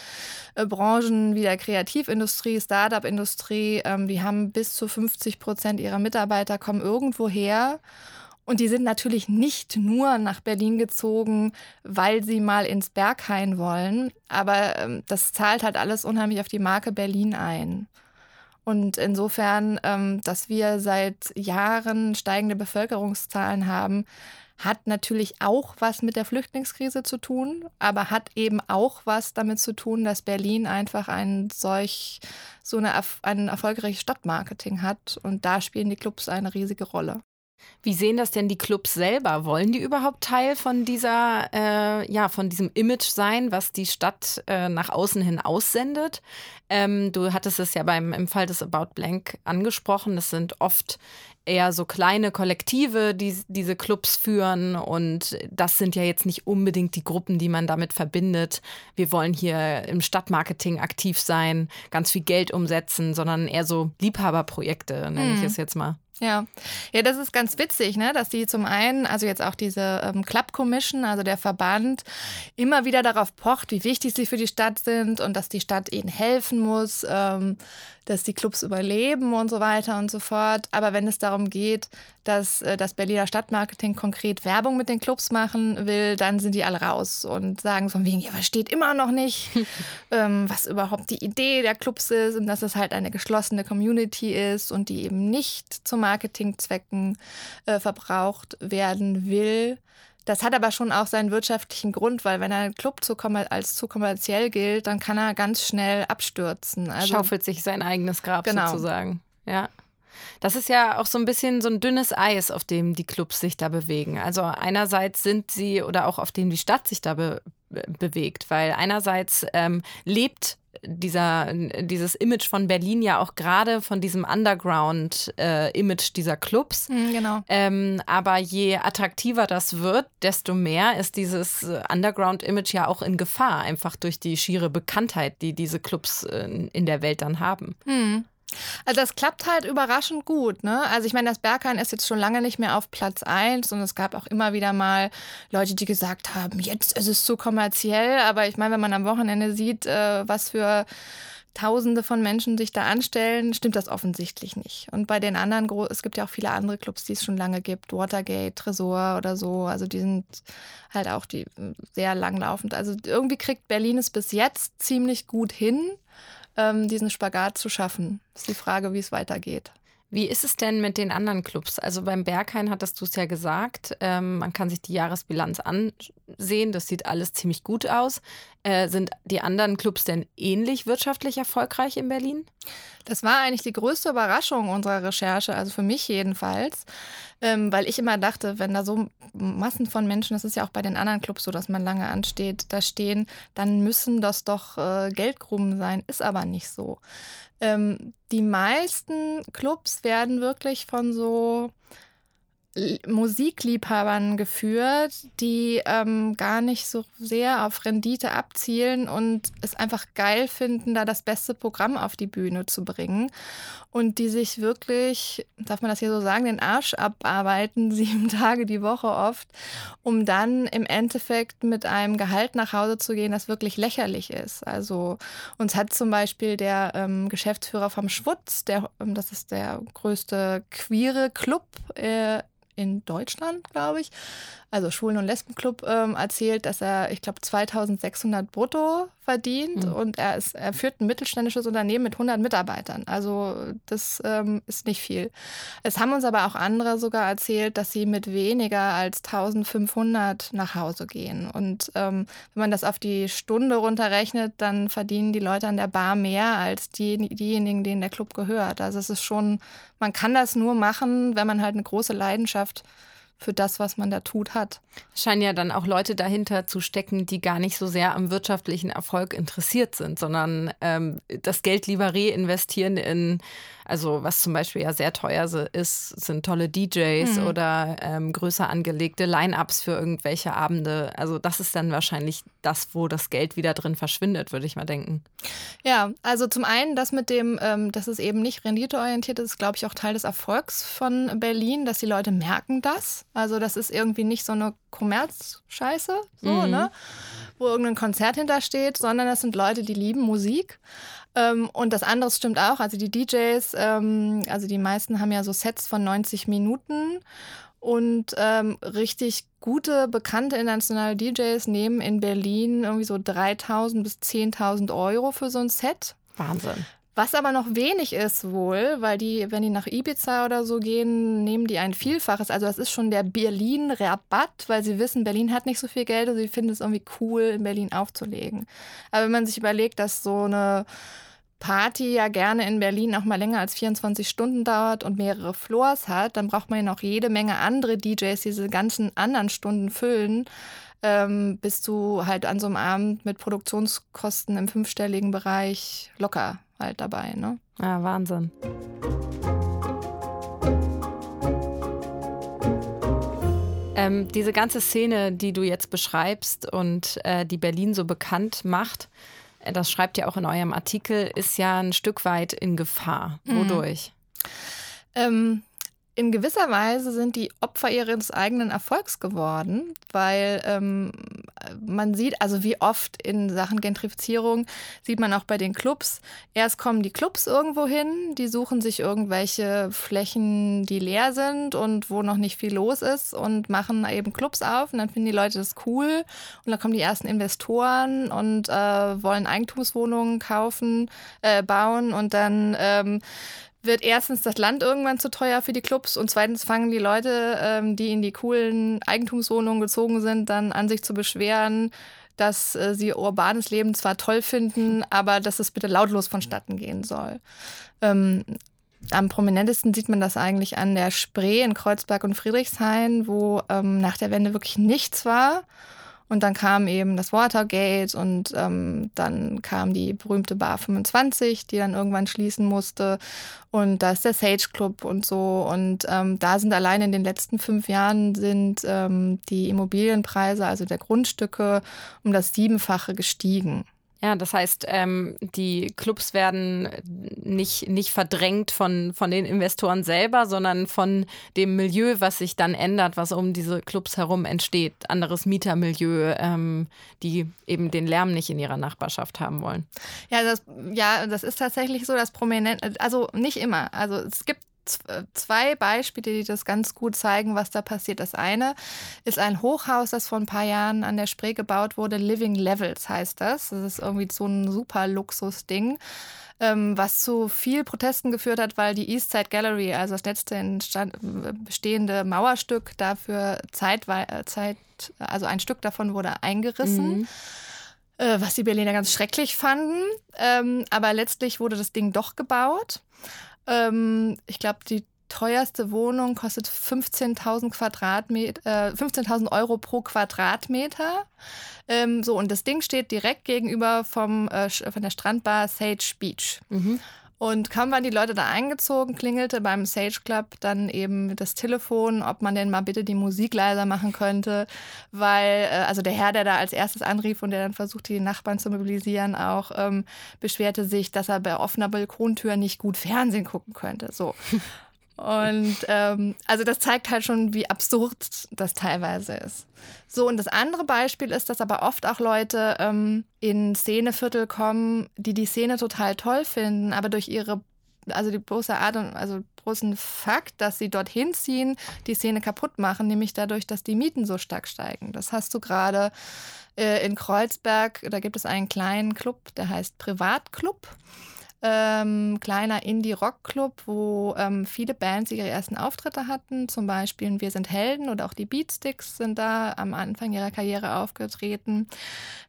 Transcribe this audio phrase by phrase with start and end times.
[0.55, 6.57] äh, Branchen wie der Kreativindustrie, Startup-Industrie, ähm, die haben bis zu 50 Prozent ihrer Mitarbeiter
[6.57, 7.29] kommen kommen irgendwo.
[8.47, 11.51] Und die sind natürlich nicht nur nach Berlin gezogen,
[11.83, 16.59] weil sie mal ins Berghain wollen, aber ähm, das zahlt halt alles unheimlich auf die
[16.59, 17.87] Marke Berlin ein.
[18.63, 24.05] Und insofern, ähm, dass wir seit Jahren steigende Bevölkerungszahlen haben,
[24.57, 29.59] hat natürlich auch was mit der Flüchtlingskrise zu tun, aber hat eben auch was damit
[29.59, 32.19] zu tun, dass Berlin einfach ein solch
[32.63, 37.21] so eine, ein erfolgreiches Stadtmarketing hat und da spielen die Clubs eine riesige Rolle.
[37.85, 39.45] Wie sehen das denn die Clubs selber?
[39.45, 44.43] Wollen die überhaupt Teil von dieser, äh, ja, von diesem Image sein, was die Stadt
[44.47, 46.23] äh, nach außen hin aussendet?
[46.67, 50.15] Ähm, du hattest es ja beim im Fall des About Blank angesprochen.
[50.15, 50.97] Das sind oft
[51.45, 54.75] eher so kleine Kollektive, die diese Clubs führen.
[54.75, 58.63] Und das sind ja jetzt nicht unbedingt die Gruppen, die man damit verbindet.
[58.95, 65.11] Wir wollen hier im Stadtmarketing aktiv sein, ganz viel Geld umsetzen, sondern eher so Liebhaberprojekte,
[65.11, 65.45] nenne ich mhm.
[65.45, 65.97] es jetzt mal.
[66.21, 66.45] Ja,
[66.93, 68.13] ja, das ist ganz witzig, ne?
[68.13, 72.03] dass die zum einen, also jetzt auch diese ähm, Club Commission, also der Verband,
[72.55, 75.91] immer wieder darauf pocht, wie wichtig sie für die Stadt sind und dass die Stadt
[75.91, 77.57] ihnen helfen muss, ähm,
[78.05, 80.67] dass die Clubs überleben und so weiter und so fort.
[80.71, 81.89] Aber wenn es darum geht,
[82.23, 86.63] dass äh, das Berliner Stadtmarketing konkret Werbung mit den Clubs machen will, dann sind die
[86.63, 89.49] alle raus und sagen von wegen, ja, versteht immer noch nicht,
[90.11, 94.33] ähm, was überhaupt die Idee der Clubs ist und dass es halt eine geschlossene Community
[94.33, 97.17] ist und die eben nicht zu Marketingzwecken
[97.65, 99.77] äh, verbraucht werden will.
[100.25, 103.87] Das hat aber schon auch seinen wirtschaftlichen Grund, weil wenn ein Club zu als zu
[103.87, 106.89] kommerziell gilt, dann kann er ganz schnell abstürzen.
[106.89, 108.67] Also, Schaufelt sich sein eigenes Grab genau.
[108.67, 109.21] sozusagen.
[109.45, 109.69] Ja.
[110.39, 113.39] Das ist ja auch so ein bisschen so ein dünnes Eis, auf dem die Clubs
[113.39, 114.17] sich da bewegen.
[114.17, 118.71] Also einerseits sind sie oder auch auf dem die Stadt sich da be bewegt, weil
[118.71, 120.57] einerseits ähm, lebt
[120.87, 126.89] dieser, dieses Image von Berlin ja auch gerade von diesem Underground-Image äh, dieser Clubs.
[126.89, 127.41] Mhm, genau.
[127.49, 133.61] Ähm, aber je attraktiver das wird, desto mehr ist dieses Underground-Image ja auch in Gefahr,
[133.61, 137.75] einfach durch die schiere Bekanntheit, die diese Clubs äh, in der Welt dann haben.
[137.85, 138.25] Mhm.
[138.85, 140.63] Also das klappt halt überraschend gut.
[140.63, 140.83] Ne?
[140.89, 143.81] Also ich meine, das Berghain ist jetzt schon lange nicht mehr auf Platz 1 und
[143.81, 145.09] es gab auch immer wieder mal
[145.51, 148.19] Leute, die gesagt haben, jetzt ist es zu kommerziell.
[148.19, 150.85] Aber ich meine, wenn man am Wochenende sieht, äh, was für
[151.55, 154.89] Tausende von Menschen sich da anstellen, stimmt das offensichtlich nicht.
[154.91, 157.61] Und bei den anderen, es gibt ja auch viele andere Clubs, die es schon lange
[157.61, 160.25] gibt, Watergate, Tresor oder so, also die sind
[160.93, 161.45] halt auch die
[161.93, 162.73] sehr langlaufend.
[162.73, 165.79] Also irgendwie kriegt Berlin es bis jetzt ziemlich gut hin,
[166.57, 168.19] ähm, diesen Spagat zu schaffen.
[168.33, 169.71] Das ist die Frage, wie es weitergeht.
[170.11, 171.79] Wie ist es denn mit den anderen Clubs?
[171.79, 176.71] Also beim Berghain hattest du es ja gesagt, ähm, man kann sich die Jahresbilanz ansehen,
[176.71, 178.21] das sieht alles ziemlich gut aus.
[178.63, 182.45] Äh, sind die anderen Clubs denn ähnlich wirtschaftlich erfolgreich in Berlin?
[183.03, 186.85] Das war eigentlich die größte Überraschung unserer Recherche, also für mich jedenfalls,
[187.45, 190.69] ähm, weil ich immer dachte, wenn da so Massen von Menschen, das ist ja auch
[190.71, 194.79] bei den anderen Clubs so, dass man lange ansteht, da stehen, dann müssen das doch
[194.79, 196.97] äh, Geldgruben sein, ist aber nicht so.
[197.61, 201.69] Ähm, die meisten Clubs werden wirklich von so
[203.07, 210.49] Musikliebhabern geführt, die ähm, gar nicht so sehr auf Rendite abzielen und es einfach geil
[210.49, 213.31] finden, da das beste Programm auf die Bühne zu bringen.
[213.91, 218.65] Und die sich wirklich, darf man das hier so sagen, den Arsch abarbeiten, sieben Tage
[218.65, 219.47] die Woche oft,
[220.03, 224.67] um dann im Endeffekt mit einem Gehalt nach Hause zu gehen, das wirklich lächerlich ist.
[224.67, 225.17] Also
[225.57, 230.65] uns hat zum Beispiel der ähm, Geschäftsführer vom Schwutz, der, ähm, das ist der größte
[230.69, 231.63] queere Club
[231.95, 232.43] äh,
[232.75, 234.11] in Deutschland, glaube ich,
[234.75, 239.93] also Schwulen- und Lesbenclub, ähm, erzählt, dass er, ich glaube, 2600 brutto verdient mhm.
[239.93, 243.03] und er, ist, er führt ein mittelständisches Unternehmen mit 100 Mitarbeitern.
[243.05, 245.31] Also das ähm, ist nicht viel.
[245.81, 250.75] Es haben uns aber auch andere sogar erzählt, dass sie mit weniger als 1500 nach
[250.75, 251.49] Hause gehen.
[251.49, 255.87] Und ähm, wenn man das auf die Stunde runterrechnet, dann verdienen die Leute an der
[255.87, 258.81] Bar mehr als die, diejenigen, denen der Club gehört.
[258.81, 259.59] Also es ist schon,
[259.99, 262.83] man kann das nur machen, wenn man halt eine große Leidenschaft
[263.37, 264.81] für das, was man da tut, hat.
[265.13, 268.31] Es scheinen ja dann auch Leute dahinter zu stecken, die gar nicht so sehr am
[268.31, 273.39] wirtschaftlichen Erfolg interessiert sind, sondern ähm, das Geld lieber reinvestieren in
[273.85, 277.47] also was zum Beispiel ja sehr teuer ist, sind tolle DJs mhm.
[277.47, 281.11] oder ähm, größer angelegte Line-ups für irgendwelche Abende.
[281.17, 284.85] Also das ist dann wahrscheinlich das, wo das Geld wieder drin verschwindet, würde ich mal
[284.85, 285.23] denken.
[285.83, 289.77] Ja, also zum einen das mit dem, ähm, dass es eben nicht renditeorientiert ist, glaube
[289.77, 293.25] ich auch Teil des Erfolgs von Berlin, dass die Leute merken das.
[293.33, 296.69] Also das ist irgendwie nicht so eine Kommerzscheiße, so, mhm.
[296.69, 296.91] ne?
[297.59, 300.79] wo irgendein Konzert hintersteht, sondern das sind Leute, die lieben Musik.
[301.35, 302.79] Ähm, und das andere stimmt auch.
[302.79, 307.19] Also die DJs, ähm, also die meisten haben ja so Sets von 90 Minuten.
[307.79, 314.95] Und ähm, richtig gute, bekannte internationale DJs nehmen in Berlin irgendwie so 3.000 bis 10.000
[314.95, 316.15] Euro für so ein Set.
[316.35, 316.85] Wahnsinn.
[317.17, 321.45] Was aber noch wenig ist wohl, weil die, wenn die nach Ibiza oder so gehen,
[321.45, 322.51] nehmen die ein Vielfaches.
[322.51, 326.27] Also das ist schon der Berlin-Rabatt, weil sie wissen, Berlin hat nicht so viel Geld
[326.27, 328.67] und sie finden es irgendwie cool, in Berlin aufzulegen.
[329.11, 330.85] Aber wenn man sich überlegt, dass so eine
[331.59, 336.09] Party ja gerne in Berlin auch mal länger als 24 Stunden dauert und mehrere Floors
[336.09, 339.89] hat, dann braucht man ja noch jede Menge andere DJs, die diese ganzen anderen Stunden
[339.89, 340.45] füllen.
[341.07, 346.99] Ähm, bist du halt an so einem Abend mit Produktionskosten im fünfstelligen Bereich locker halt
[346.99, 347.33] dabei.
[347.35, 347.59] Ne?
[347.79, 348.49] Ja, Wahnsinn.
[353.95, 359.07] Ähm, diese ganze Szene, die du jetzt beschreibst und äh, die Berlin so bekannt macht,
[359.59, 363.39] äh, das schreibt ihr auch in eurem Artikel, ist ja ein Stück weit in Gefahr.
[363.43, 363.59] Mhm.
[363.59, 364.11] Wodurch?
[365.13, 365.61] Ähm,
[366.15, 371.11] in gewisser Weise sind die Opfer ihres eigenen Erfolgs geworden, weil ähm,
[371.85, 374.65] man sieht, also wie oft in Sachen Gentrifizierung
[375.03, 376.21] sieht man auch bei den Clubs,
[376.53, 382.09] erst kommen die Clubs irgendwo hin, die suchen sich irgendwelche Flächen, die leer sind und
[382.09, 385.35] wo noch nicht viel los ist und machen eben Clubs auf und dann finden die
[385.35, 386.23] Leute das cool
[386.65, 391.09] und dann kommen die ersten Investoren und äh, wollen Eigentumswohnungen kaufen,
[391.41, 393.21] äh, bauen und dann ähm,
[393.85, 397.57] wird erstens das Land irgendwann zu teuer für die Clubs und zweitens fangen die Leute,
[397.61, 401.91] ähm, die in die coolen Eigentumswohnungen gezogen sind, dann an sich zu beschweren,
[402.37, 407.03] dass äh, sie urbanes Leben zwar toll finden, aber dass es bitte lautlos vonstatten gehen
[407.03, 407.39] soll.
[408.01, 408.43] Ähm,
[409.11, 413.99] am prominentesten sieht man das eigentlich an der Spree in Kreuzberg und Friedrichshain, wo ähm,
[413.99, 415.63] nach der Wende wirklich nichts war.
[416.27, 421.77] Und dann kam eben das Watergate und ähm, dann kam die berühmte Bar 25, die
[421.77, 423.19] dann irgendwann schließen musste.
[423.69, 425.67] Und da ist der Sage Club und so.
[425.69, 430.85] Und ähm, da sind allein in den letzten fünf Jahren sind ähm, die Immobilienpreise, also
[430.85, 431.81] der Grundstücke,
[432.23, 433.85] um das Siebenfache gestiegen.
[434.21, 436.89] Ja, das heißt, ähm, die Clubs werden
[437.43, 441.25] nicht, nicht verdrängt von, von den Investoren selber, sondern von
[441.57, 444.93] dem Milieu, was sich dann ändert, was um diese Clubs herum entsteht.
[445.09, 446.87] Anderes Mietermilieu, ähm,
[447.23, 449.85] die eben den Lärm nicht in ihrer Nachbarschaft haben wollen.
[450.29, 453.93] Ja, das, ja, das ist tatsächlich so, dass prominent, also nicht immer.
[453.93, 454.61] Also es gibt
[455.33, 458.19] zwei Beispiele, die das ganz gut zeigen, was da passiert.
[458.19, 458.75] Das eine
[459.23, 462.17] ist ein Hochhaus, das vor ein paar Jahren an der Spree gebaut wurde.
[462.17, 463.69] Living Levels heißt das.
[463.69, 465.97] Das ist irgendwie so ein super Luxusding.
[466.61, 470.79] Ähm, was zu viel Protesten geführt hat, weil die East Side Gallery, also das letzte
[471.65, 474.05] bestehende Mauerstück, dafür Zeit,
[474.45, 474.77] Zeit
[475.19, 477.19] also ein Stück davon wurde eingerissen.
[477.19, 477.27] Mhm
[478.17, 480.01] äh, was die Berliner ganz schrecklich fanden.
[480.37, 483.01] Ähm, aber letztlich wurde das Ding doch gebaut.
[483.67, 491.25] Ähm, ich glaube, die teuerste Wohnung kostet 15.000 Quadratmeter, äh, 15.000 Euro pro Quadratmeter.
[491.87, 496.61] Ähm, so, und das Ding steht direkt gegenüber vom, äh, von der Strandbar Sage Beach.
[496.69, 496.99] Mhm.
[497.37, 502.21] Und kaum waren die Leute da eingezogen, klingelte beim Sage Club dann eben das Telefon,
[502.21, 504.67] ob man denn mal bitte die Musik leiser machen könnte,
[505.11, 508.21] weil, äh, also der Herr, der da als erstes anrief und der dann versuchte, die
[508.21, 510.05] Nachbarn zu mobilisieren, auch ähm,
[510.39, 514.09] beschwerte sich, dass er bei offener Balkontür nicht gut Fernsehen gucken könnte.
[514.13, 514.33] So.
[515.17, 519.65] Und ähm, also das zeigt halt schon, wie absurd das teilweise ist.
[520.07, 525.09] So, und das andere Beispiel ist, dass aber oft auch Leute ähm, in Szeneviertel kommen,
[525.15, 527.61] die die Szene total toll finden, aber durch ihre
[528.11, 531.75] also die bloße Art und also großen Fakt, dass sie dorthin ziehen,
[532.05, 535.11] die Szene kaputt machen, nämlich dadurch, dass die Mieten so stark steigen.
[535.11, 536.11] Das hast du gerade
[536.77, 540.87] äh, in Kreuzberg, da gibt es einen kleinen Club, der heißt Privatclub
[541.67, 546.69] ähm, kleiner Indie-Rock-Club, wo ähm, viele Bands ihre ersten Auftritte hatten.
[546.69, 550.97] Zum Beispiel Wir sind Helden oder auch die Beatsticks sind da am Anfang ihrer Karriere
[550.97, 551.87] aufgetreten.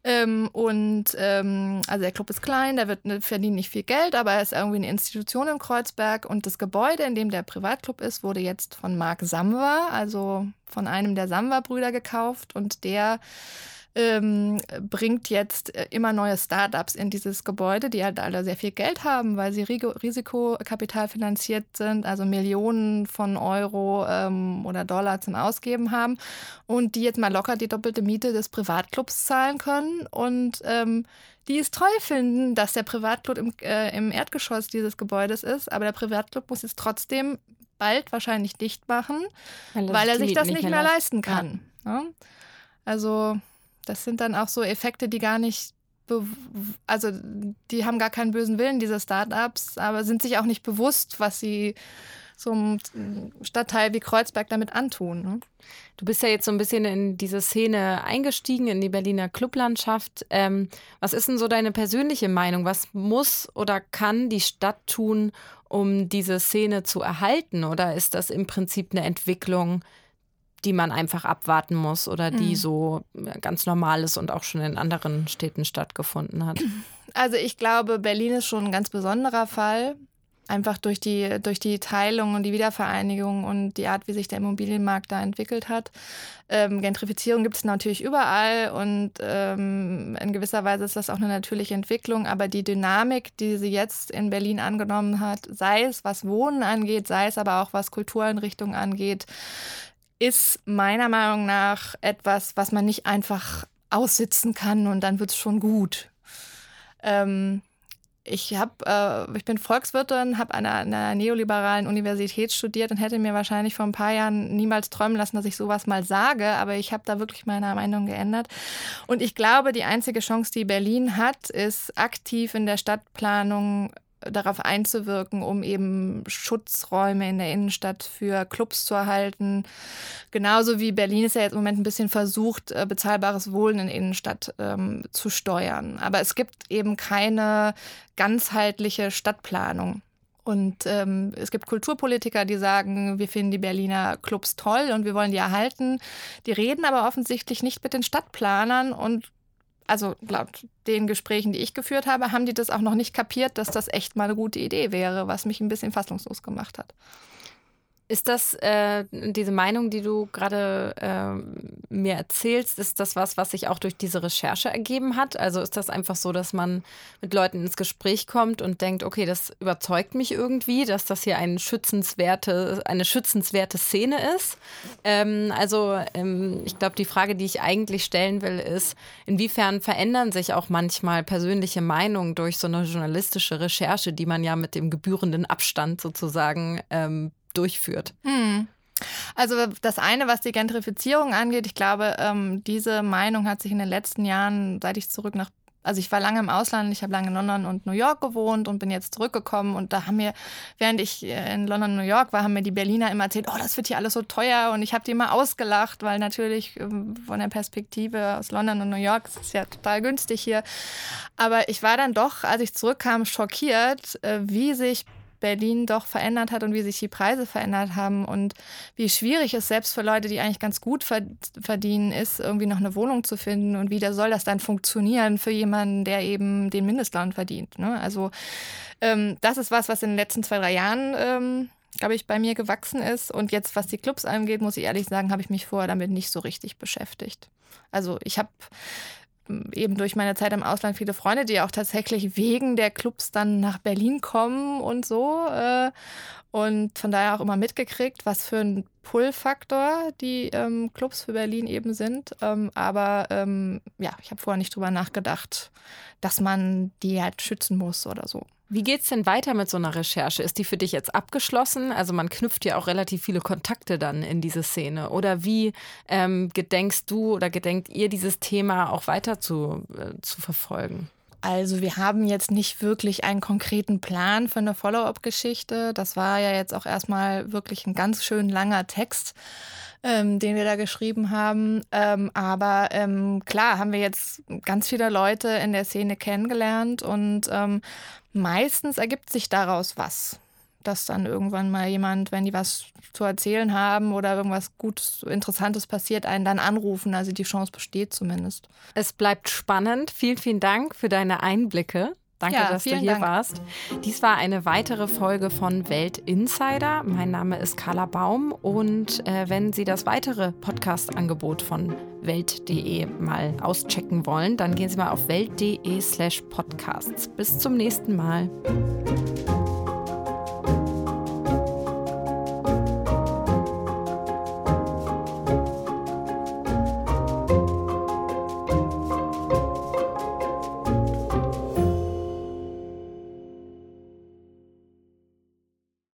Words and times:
Ähm, 0.05 0.51
und 0.53 1.17
ähm, 1.17 1.81
also 1.87 2.03
der 2.03 2.13
Club 2.13 2.29
ist 2.29 2.43
klein, 2.43 2.77
der 2.77 2.89
wird, 2.89 3.07
ne, 3.07 3.23
verdient 3.23 3.55
nicht 3.55 3.71
viel 3.71 3.85
Geld, 3.85 4.15
aber 4.15 4.33
er 4.33 4.43
ist 4.43 4.53
irgendwie 4.53 4.77
eine 4.77 4.91
Institution 4.91 5.49
in 5.49 5.59
Kreuzberg. 5.59 6.27
Und 6.27 6.45
das 6.45 6.59
Gebäude, 6.59 7.05
in 7.05 7.15
dem 7.15 7.31
der 7.31 7.43
Privatclub 7.43 8.03
ist, 8.03 8.23
wurde 8.23 8.41
jetzt 8.41 8.75
von 8.75 8.99
Marc 8.99 9.23
Samwer, 9.23 9.89
also 9.93 10.47
von 10.67 10.87
einem 10.87 11.15
der 11.15 11.27
Samwer-Brüder 11.27 11.91
gekauft. 11.91 12.55
Und 12.55 12.85
der 12.85 13.19
ähm, 13.97 14.61
bringt 14.91 15.31
jetzt 15.31 15.75
äh, 15.75 15.87
immer 15.91 16.13
neue 16.13 16.37
Startups 16.37 16.95
in 16.95 17.09
dieses 17.09 17.45
Gebäude, 17.45 17.89
die 17.89 18.05
halt 18.05 18.21
alle 18.21 18.45
sehr 18.45 18.57
viel 18.57 18.71
Geld 18.71 19.05
haben, 19.05 19.39
weil 19.39 19.55
sie 19.55 19.63
Risikokapital 19.63 21.09
finanziert 21.09 21.65
sind, 21.75 22.05
also 22.05 22.27
Millionen 22.27 23.07
von 23.07 23.39
Euro 23.39 24.07
ähm, 24.07 24.67
oder 24.67 24.85
Dollar 24.85 25.23
zum 25.23 25.35
Ausgeben 25.35 25.93
haben 25.93 26.19
und 26.67 26.95
die 26.95 27.03
jetzt 27.03 27.19
mal 27.19 27.33
locker 27.33 27.57
die 27.57 27.69
doppelte 27.69 28.03
Miete 28.03 28.35
des 28.35 28.51
Privatclubs 28.51 29.25
zahlen 29.25 29.57
können 29.57 30.07
und 30.11 30.61
ähm, 30.65 31.07
die 31.49 31.59
es 31.59 31.71
toll 31.71 31.89
finden, 32.01 32.55
dass 32.55 32.75
der 32.75 32.83
Privatclub 32.83 33.39
im, 33.39 33.55
äh, 33.63 33.97
im 33.97 34.13
Erdgeschoss 34.13 34.67
dieses 34.67 34.99
Gebäudes 34.99 35.43
ist, 35.43 35.73
aber 35.73 35.87
der 35.87 35.93
Privatclub 35.93 36.51
muss 36.51 36.63
jetzt 36.63 36.77
trotzdem 36.77 37.39
bald 37.79 38.13
wahrscheinlich 38.13 38.57
dicht 38.57 38.89
machen, 38.89 39.25
weil, 39.73 39.89
weil 39.89 40.09
er 40.11 40.19
sich 40.19 40.35
das 40.35 40.49
nicht 40.49 40.69
mehr, 40.69 40.83
leisten 40.83 41.23
kann. 41.23 41.61
Ja. 41.87 42.01
Ja? 42.01 42.03
Also 42.85 43.41
das 43.89 44.05
sind 44.05 44.21
dann 44.21 44.35
auch 44.35 44.49
so 44.49 44.63
Effekte, 44.63 45.09
die 45.09 45.19
gar 45.19 45.39
nicht, 45.39 45.75
also 46.87 47.11
die 47.71 47.85
haben 47.85 47.99
gar 47.99 48.11
keinen 48.11 48.33
bösen 48.33 48.59
Willen, 48.59 48.79
diese 48.79 49.01
Startups, 49.01 49.79
aber 49.79 50.05
sind 50.05 50.23
sich 50.23 50.39
auch 50.39 50.45
nicht 50.45 50.63
bewusst, 50.63 51.19
was 51.19 51.41
sie 51.41 51.75
so 52.37 52.53
einem 52.53 52.79
Stadtteil 53.41 53.95
wie 53.95 54.01
Kreuzberg 54.01 54.49
damit 54.51 54.75
antun. 54.75 55.23
Ne? 55.23 55.41
Du 55.97 56.05
bist 56.05 56.23
ja 56.23 56.29
jetzt 56.29 56.45
so 56.45 56.51
ein 56.51 56.59
bisschen 56.59 56.85
in 56.85 57.17
diese 57.17 57.41
Szene 57.41 58.05
eingestiegen, 58.05 58.69
in 58.69 58.83
die 58.83 58.91
Berliner 58.91 59.31
Clublandschaft. 59.31 60.27
Ähm, 60.29 60.69
was 61.01 61.15
ist 61.15 61.29
denn 61.29 61.39
so 61.39 61.49
deine 61.49 61.73
persönliche 61.73 62.29
Meinung? 62.29 62.67
Was 62.67 62.89
muss 62.93 63.49
oder 63.55 63.81
kann 63.81 64.29
die 64.29 64.41
Stadt 64.41 64.87
tun, 64.87 65.33
um 65.69 66.11
diese 66.11 66.39
Szene 66.39 66.83
zu 66.83 67.01
erhalten? 67.01 67.65
Oder 67.65 67.95
ist 67.95 68.15
das 68.15 68.29
im 68.29 68.47
Prinzip 68.47 68.93
eine 68.93 69.05
Entwicklung, 69.05 69.83
die 70.65 70.73
man 70.73 70.91
einfach 70.93 71.25
abwarten 71.25 71.75
muss 71.75 72.09
oder 72.09 72.31
die 72.31 72.51
mhm. 72.51 72.57
so 72.57 73.01
ganz 73.41 73.67
normal 73.67 74.03
ist 74.03 74.17
und 74.17 74.31
auch 74.31 74.43
schon 74.43 74.61
in 74.61 74.79
anderen 74.79 75.29
Städten 75.29 75.65
stattgefunden 75.65 76.47
hat? 76.47 76.61
Also 77.15 77.37
ich 77.37 77.57
glaube, 77.57 77.99
Berlin 77.99 78.35
ist 78.35 78.47
schon 78.47 78.67
ein 78.67 78.73
ganz 78.73 78.91
besonderer 78.91 79.47
Fall. 79.47 79.97
Einfach 80.49 80.79
durch 80.79 81.01
die, 81.01 81.41
durch 81.43 81.59
die 81.59 81.81
Teilung 81.81 82.35
und 82.35 82.45
die 82.45 82.53
Wiedervereinigung 82.53 83.43
und 83.43 83.75
die 83.75 83.89
Art, 83.89 84.07
wie 84.07 84.13
sich 84.13 84.29
der 84.29 84.39
Immobilienmarkt 84.39 85.11
da 85.11 85.21
entwickelt 85.21 85.69
hat. 85.69 85.91
Ähm, 86.49 86.81
Gentrifizierung 86.83 87.43
gibt 87.43 87.57
es 87.57 87.65
natürlich 87.65 88.01
überall 88.05 88.71
und 88.71 89.13
ähm, 89.21 90.17
in 90.21 90.33
gewisser 90.33 90.63
Weise 90.63 90.85
ist 90.85 90.95
das 90.95 91.11
auch 91.11 91.17
eine 91.17 91.27
natürliche 91.27 91.75
Entwicklung. 91.75 92.29
Aber 92.29 92.47
die 92.47 92.63
Dynamik, 92.63 93.37
die 93.39 93.57
sie 93.57 93.71
jetzt 93.71 94.13
in 94.13 94.31
Berlin 94.31 94.61
angenommen 94.61 95.19
hat, 95.19 95.41
sei 95.51 95.83
es 95.83 96.05
was 96.05 96.25
Wohnen 96.25 96.63
angeht, 96.63 97.09
sei 97.09 97.27
es 97.27 97.39
aber 97.39 97.63
auch 97.63 97.73
was 97.73 97.91
Kultureinrichtungen 97.91 98.77
angeht, 98.77 99.27
ist 100.19 100.61
meiner 100.65 101.09
Meinung 101.09 101.47
nach 101.47 101.95
etwas, 102.01 102.57
was 102.57 102.73
man 102.73 102.85
nicht 102.85 103.07
einfach 103.07 103.67
aussitzen 103.91 104.55
kann 104.55 104.87
und 104.87 105.01
dann 105.01 105.21
wird 105.21 105.31
es 105.31 105.37
schon 105.37 105.61
gut. 105.61 106.11
Ähm, 107.03 107.63
ich, 108.25 108.57
hab, 108.57 108.83
äh, 108.87 109.37
ich 109.37 109.45
bin 109.45 109.59
Volkswirtin, 109.59 110.39
habe 110.39 110.55
an 110.55 110.67
einer, 110.67 111.15
neoliberalen 111.15 111.87
Universität 111.87 112.53
studiert 112.53 112.91
und 112.91 112.97
hätte 112.97 113.19
mir 113.19 113.35
wahrscheinlich 113.35 113.75
vor 113.75 113.87
ein 113.87 113.93
paar 113.93 114.13
Jahren 114.13 114.57
niemals 114.57 114.91
träumen 114.91 115.17
lassen, 115.17 115.37
dass 115.37 115.45
ich 115.45 115.57
sowas 115.57 115.87
mal 115.87 116.03
sage, 116.03 116.49
aber 116.49 116.75
ich 116.75 116.93
habe 116.93 117.05
da 117.07 117.19
wirklich 117.19 117.47
meine 117.47 117.75
Meinung 117.75 118.07
geändert. 118.07 118.49
Und 119.07 119.23
ich 119.23 119.35
glaube, 119.35 119.73
die 119.73 119.85
einzige 119.85 120.21
Chance, 120.21 120.51
die 120.53 120.65
Berlin 120.65 121.17
hat, 121.17 121.51
ist 121.51 121.97
aktiv 121.97 122.55
in 122.55 122.67
der 122.67 122.77
Stadtplanung 122.77 123.93
darauf 124.31 124.61
einzuwirken, 124.61 125.43
um 125.43 125.63
eben 125.63 126.25
Schutzräume 126.27 127.29
in 127.29 127.39
der 127.39 127.53
Innenstadt 127.53 128.03
für 128.03 128.45
Clubs 128.45 128.85
zu 128.85 128.95
erhalten. 128.95 129.65
Genauso 130.31 130.79
wie 130.79 130.93
Berlin 130.93 131.25
ist 131.25 131.35
ja 131.35 131.43
jetzt 131.43 131.53
im 131.53 131.59
Moment 131.59 131.79
ein 131.79 131.85
bisschen 131.85 132.09
versucht, 132.09 132.73
äh, 132.73 132.87
bezahlbares 132.89 133.53
Wohnen 133.53 133.81
in 133.81 133.87
der 133.87 133.97
Innenstadt 133.97 134.55
ähm, 134.59 135.05
zu 135.13 135.31
steuern. 135.31 135.99
Aber 135.99 136.21
es 136.21 136.35
gibt 136.35 136.65
eben 136.71 136.97
keine 136.97 137.75
ganzheitliche 138.17 139.11
Stadtplanung. 139.11 140.03
Und 140.47 140.87
ähm, 140.87 141.33
es 141.35 141.51
gibt 141.51 141.67
Kulturpolitiker, 141.67 142.45
die 142.45 142.57
sagen, 142.57 143.19
wir 143.19 143.27
finden 143.27 143.51
die 143.51 143.59
Berliner 143.59 144.17
Clubs 144.17 144.55
toll 144.55 144.93
und 144.95 145.05
wir 145.05 145.13
wollen 145.13 145.33
die 145.33 145.39
erhalten. 145.39 145.99
Die 146.47 146.53
reden 146.53 146.85
aber 146.85 147.09
offensichtlich 147.09 147.65
nicht 147.65 147.83
mit 147.83 147.93
den 147.93 148.05
Stadtplanern 148.05 148.93
und 148.93 149.33
also 149.87 150.17
laut 150.29 150.67
den 150.87 151.07
Gesprächen, 151.07 151.53
die 151.53 151.61
ich 151.61 151.75
geführt 151.75 152.07
habe, 152.07 152.33
haben 152.33 152.47
die 152.47 152.55
das 152.55 152.71
auch 152.71 152.81
noch 152.81 152.95
nicht 152.95 153.15
kapiert, 153.15 153.59
dass 153.59 153.71
das 153.71 153.89
echt 153.89 154.17
mal 154.17 154.25
eine 154.25 154.37
gute 154.37 154.59
Idee 154.59 154.93
wäre, 154.93 155.27
was 155.27 155.45
mich 155.45 155.61
ein 155.61 155.69
bisschen 155.69 155.93
fassungslos 155.93 156.43
gemacht 156.43 156.79
hat. 156.79 156.95
Ist 158.09 158.29
das 158.29 158.55
äh, 158.55 159.05
diese 159.11 159.51
Meinung, 159.51 159.91
die 159.91 160.01
du 160.01 160.29
gerade 160.31 160.95
äh, 161.01 161.93
mir 161.93 162.15
erzählst, 162.15 162.79
ist 162.79 163.01
das 163.01 163.17
was, 163.17 163.37
was 163.37 163.51
sich 163.51 163.67
auch 163.67 163.81
durch 163.81 163.97
diese 163.97 164.23
Recherche 164.23 164.69
ergeben 164.69 165.17
hat? 165.17 165.37
Also 165.37 165.61
ist 165.61 165.77
das 165.77 165.91
einfach 165.91 166.15
so, 166.15 166.31
dass 166.31 166.53
man 166.53 166.85
mit 167.21 167.35
Leuten 167.35 167.63
ins 167.63 167.77
Gespräch 167.77 168.29
kommt 168.29 168.63
und 168.63 168.81
denkt, 168.81 169.03
okay, 169.03 169.27
das 169.27 169.53
überzeugt 169.59 170.15
mich 170.15 170.31
irgendwie, 170.31 170.85
dass 170.85 171.05
das 171.05 171.25
hier 171.25 171.37
ein 171.39 171.59
schützenswerte, 171.59 172.81
eine 172.85 173.05
schützenswerte 173.05 173.77
Szene 173.77 174.19
ist? 174.37 174.57
Ähm, 175.03 175.53
also 175.57 175.99
ähm, 176.15 176.63
ich 176.65 176.79
glaube, 176.79 176.95
die 176.95 177.05
Frage, 177.05 177.35
die 177.35 177.45
ich 177.45 177.61
eigentlich 177.61 178.05
stellen 178.05 178.41
will, 178.41 178.61
ist, 178.61 178.97
inwiefern 179.27 179.81
verändern 179.81 180.31
sich 180.31 180.55
auch 180.55 180.69
manchmal 180.69 181.25
persönliche 181.25 181.81
Meinungen 181.81 182.37
durch 182.37 182.59
so 182.59 182.69
eine 182.69 182.85
journalistische 182.85 183.59
Recherche, 183.59 184.13
die 184.13 184.27
man 184.27 184.45
ja 184.45 184.55
mit 184.55 184.77
dem 184.77 184.91
gebührenden 184.91 185.45
Abstand 185.45 186.01
sozusagen 186.01 186.81
ähm, 186.91 187.33
durchführt. 187.57 188.15
Hm. 188.25 188.69
Also 189.35 189.67
das 189.83 189.99
eine, 189.99 190.27
was 190.27 190.41
die 190.41 190.53
Gentrifizierung 190.53 191.35
angeht, 191.35 191.67
ich 191.67 191.75
glaube, 191.75 192.17
ähm, 192.19 192.65
diese 192.65 193.03
Meinung 193.03 193.47
hat 193.47 193.61
sich 193.61 193.73
in 193.73 193.79
den 193.79 193.89
letzten 193.89 194.25
Jahren, 194.25 194.81
seit 194.81 194.97
ich 194.97 195.11
zurück 195.11 195.35
nach 195.35 195.51
also 195.87 196.01
ich 196.01 196.11
war 196.11 196.19
lange 196.19 196.41
im 196.41 196.49
Ausland, 196.49 196.93
ich 196.93 197.03
habe 197.03 197.13
lange 197.13 197.29
in 197.29 197.35
London 197.35 197.65
und 197.65 197.87
New 197.87 197.93
York 197.93 198.21
gewohnt 198.21 198.67
und 198.67 198.81
bin 198.81 198.91
jetzt 198.91 199.15
zurückgekommen 199.15 199.77
und 199.77 199.93
da 199.93 200.07
haben 200.07 200.17
mir, 200.17 200.35
während 200.79 201.01
ich 201.01 201.25
äh, 201.25 201.55
in 201.55 201.69
London 201.69 201.93
und 201.93 201.97
New 201.99 202.03
York 202.03 202.33
war, 202.33 202.43
haben 202.43 202.55
mir 202.55 202.63
die 202.63 202.73
Berliner 202.73 203.11
immer 203.13 203.25
erzählt, 203.25 203.47
oh, 203.49 203.57
das 203.57 203.77
wird 203.77 203.87
hier 203.87 203.97
alles 203.97 204.15
so 204.15 204.23
teuer 204.23 204.73
und 204.75 204.83
ich 204.83 204.93
habe 204.93 205.05
die 205.05 205.13
immer 205.13 205.33
ausgelacht, 205.33 206.03
weil 206.03 206.19
natürlich 206.19 206.79
ähm, 206.81 207.15
von 207.25 207.39
der 207.39 207.49
Perspektive 207.49 208.37
aus 208.37 208.51
London 208.51 208.81
und 208.81 208.91
New 208.91 208.97
York 208.97 209.29
ist 209.29 209.41
es 209.41 209.53
ja 209.53 209.65
total 209.65 210.03
günstig 210.03 210.41
hier. 210.41 210.65
Aber 211.37 211.69
ich 211.69 211.85
war 211.85 211.97
dann 211.97 212.15
doch, 212.15 212.43
als 212.43 212.63
ich 212.63 212.75
zurückkam, 212.75 213.25
schockiert, 213.25 214.23
äh, 214.25 214.41
wie 214.43 214.75
sich 214.75 215.07
Berlin 215.41 215.87
doch 215.87 216.07
verändert 216.07 216.51
hat 216.51 216.63
und 216.63 216.73
wie 216.73 216.83
sich 216.83 216.99
die 216.99 217.09
Preise 217.09 217.47
verändert 217.47 217.97
haben 217.97 218.25
und 218.25 218.55
wie 218.97 219.09
schwierig 219.09 219.55
es 219.55 219.69
selbst 219.69 219.95
für 219.95 220.03
Leute, 220.03 220.29
die 220.29 220.41
eigentlich 220.41 220.59
ganz 220.59 220.81
gut 220.81 221.05
verdienen, 221.05 222.13
ist, 222.13 222.41
irgendwie 222.41 222.67
noch 222.67 222.79
eine 222.79 222.95
Wohnung 222.95 223.25
zu 223.25 223.37
finden 223.37 223.77
und 223.77 223.91
wie 223.91 224.01
da 224.01 224.13
soll 224.13 224.31
das 224.31 224.45
dann 224.45 224.61
funktionieren 224.61 225.39
für 225.39 225.51
jemanden, 225.51 226.05
der 226.05 226.23
eben 226.23 226.71
den 226.71 226.87
Mindestlohn 226.87 227.33
verdient. 227.33 227.79
Ne? 227.79 228.01
Also 228.01 228.31
ähm, 229.01 229.37
das 229.41 229.59
ist 229.59 229.71
was, 229.71 229.89
was 229.89 230.03
in 230.03 230.11
den 230.11 230.17
letzten 230.17 230.43
zwei, 230.43 230.59
drei 230.59 230.73
Jahren 230.73 231.15
ähm, 231.17 231.71
glaube 231.99 232.15
ich, 232.15 232.27
bei 232.27 232.39
mir 232.39 232.55
gewachsen 232.55 233.01
ist. 233.01 233.31
Und 233.31 233.53
jetzt, 233.53 233.75
was 233.75 233.87
die 233.87 233.99
Clubs 233.99 234.25
angeht, 234.25 234.61
muss 234.61 234.77
ich 234.77 234.85
ehrlich 234.85 235.07
sagen, 235.07 235.31
habe 235.31 235.43
ich 235.43 235.51
mich 235.51 235.67
vorher 235.67 235.89
damit 235.89 236.11
nicht 236.11 236.31
so 236.31 236.41
richtig 236.41 236.77
beschäftigt. 236.77 237.49
Also 237.91 238.19
ich 238.23 238.39
habe 238.39 238.49
eben 239.73 239.97
durch 239.97 240.17
meine 240.17 240.35
Zeit 240.35 240.53
im 240.53 240.63
Ausland 240.63 240.97
viele 240.97 241.15
Freunde, 241.15 241.45
die 241.45 241.61
auch 241.61 241.71
tatsächlich 241.71 242.37
wegen 242.37 242.77
der 242.77 242.91
Clubs 242.91 243.31
dann 243.31 243.61
nach 243.61 243.79
Berlin 243.79 244.21
kommen 244.21 244.81
und 244.81 245.07
so. 245.07 245.47
Äh, 245.49 245.91
und 246.51 246.99
von 246.99 247.11
daher 247.11 247.35
auch 247.35 247.41
immer 247.41 247.57
mitgekriegt, 247.57 248.25
was 248.25 248.49
für 248.49 248.59
ein 248.59 248.85
Pull-Faktor 249.03 250.13
die 250.21 250.49
ähm, 250.53 250.91
Clubs 250.95 251.25
für 251.25 251.35
Berlin 251.35 251.67
eben 251.67 251.93
sind. 251.93 252.31
Ähm, 252.41 252.71
aber 252.75 253.27
ähm, 253.31 253.83
ja, 253.99 254.13
ich 254.23 254.31
habe 254.31 254.41
vorher 254.41 254.59
nicht 254.59 254.75
drüber 254.75 254.91
nachgedacht, 254.91 255.71
dass 256.21 256.41
man 256.41 256.93
die 257.03 257.23
halt 257.23 257.43
schützen 257.43 257.77
muss 257.77 258.07
oder 258.07 258.27
so. 258.27 258.47
Wie 258.69 258.83
geht 258.83 259.03
es 259.03 259.09
denn 259.09 259.27
weiter 259.27 259.55
mit 259.55 259.71
so 259.71 259.77
einer 259.77 259.95
Recherche? 259.95 260.43
Ist 260.43 260.59
die 260.59 260.65
für 260.65 260.77
dich 260.77 260.91
jetzt 260.91 261.15
abgeschlossen? 261.15 261.93
Also 261.93 262.13
man 262.13 262.29
knüpft 262.29 262.65
ja 262.65 262.77
auch 262.77 262.89
relativ 262.89 263.23
viele 263.23 263.41
Kontakte 263.41 263.97
dann 263.97 264.25
in 264.25 264.41
diese 264.41 264.65
Szene. 264.65 265.11
Oder 265.11 265.45
wie 265.45 265.73
ähm, 266.09 266.51
gedenkst 266.53 267.05
du 267.07 267.35
oder 267.35 267.49
gedenkt 267.49 267.89
ihr 267.91 268.09
dieses 268.09 268.41
Thema 268.41 268.91
auch 268.91 269.07
weiter 269.07 269.39
zu, 269.39 269.85
äh, 269.97 270.21
zu 270.21 270.41
verfolgen? 270.41 271.09
Also 271.43 271.81
wir 271.81 271.97
haben 271.97 272.27
jetzt 272.27 272.51
nicht 272.51 272.83
wirklich 272.83 273.23
einen 273.23 273.41
konkreten 273.41 274.01
Plan 274.01 274.49
für 274.49 274.59
eine 274.59 274.75
Follow-up-Geschichte. 274.75 275.95
Das 275.95 276.17
war 276.17 276.41
ja 276.41 276.51
jetzt 276.53 276.75
auch 276.75 276.87
erstmal 276.87 277.53
wirklich 277.53 277.87
ein 277.87 277.95
ganz 277.95 278.25
schön 278.25 278.49
langer 278.49 278.89
Text, 278.89 279.35
ähm, 280.03 280.39
den 280.39 280.57
wir 280.57 280.65
da 280.65 280.77
geschrieben 280.77 281.31
haben. 281.31 281.83
Ähm, 281.93 282.31
aber 282.35 282.89
ähm, 282.93 283.45
klar 283.45 283.79
haben 283.79 283.93
wir 283.93 284.01
jetzt 284.01 284.43
ganz 284.63 284.89
viele 284.89 285.09
Leute 285.11 285.49
in 285.49 285.73
der 285.73 285.85
Szene 285.85 286.17
kennengelernt 286.17 287.03
und 287.03 287.43
ähm, 287.51 287.81
meistens 288.33 288.99
ergibt 288.99 289.31
sich 289.31 289.49
daraus 289.49 289.97
was 289.97 290.41
dass 290.87 291.07
dann 291.07 291.27
irgendwann 291.27 291.71
mal 291.71 291.89
jemand, 291.89 292.33
wenn 292.33 292.45
die 292.45 292.53
was 292.53 292.87
zu 293.13 293.25
erzählen 293.25 293.73
haben 293.73 294.13
oder 294.13 294.37
irgendwas 294.37 294.77
Gutes, 294.79 295.23
Interessantes 295.25 295.87
passiert, 295.87 296.27
einen 296.27 296.45
dann 296.45 296.59
anrufen. 296.59 297.15
Also 297.15 297.33
die 297.33 297.43
Chance 297.43 297.73
besteht 297.73 298.15
zumindest. 298.15 298.69
Es 298.95 299.13
bleibt 299.13 299.49
spannend. 299.49 300.11
Vielen, 300.11 300.39
vielen 300.39 300.61
Dank 300.61 300.95
für 300.95 301.09
deine 301.09 301.43
Einblicke. 301.43 302.13
Danke, 302.39 302.57
ja, 302.57 302.71
dass 302.71 302.85
du 302.85 302.97
hier 302.97 303.13
Dank. 303.13 303.23
warst. 303.23 303.63
Dies 304.05 304.23
war 304.23 304.37
eine 304.37 304.65
weitere 304.65 305.09
Folge 305.09 305.51
von 305.51 305.89
Welt 305.89 306.19
Insider. 306.19 307.03
Mein 307.05 307.31
Name 307.31 307.59
ist 307.59 307.77
Carla 307.77 308.07
Baum 308.07 308.53
und 308.53 309.27
äh, 309.27 309.49
wenn 309.49 309.73
Sie 309.73 309.85
das 309.85 310.05
weitere 310.05 310.53
Podcast-Angebot 310.53 311.63
von 311.63 311.95
welt.de 312.23 313.07
mal 313.07 313.55
auschecken 313.63 314.27
wollen, 314.27 314.57
dann 314.57 314.75
gehen 314.75 314.89
Sie 314.89 314.97
mal 314.97 315.11
auf 315.11 315.29
welt.de/slash 315.29 316.43
podcasts. 316.51 317.29
Bis 317.29 317.59
zum 317.59 317.77
nächsten 317.77 318.17
Mal. 318.17 318.51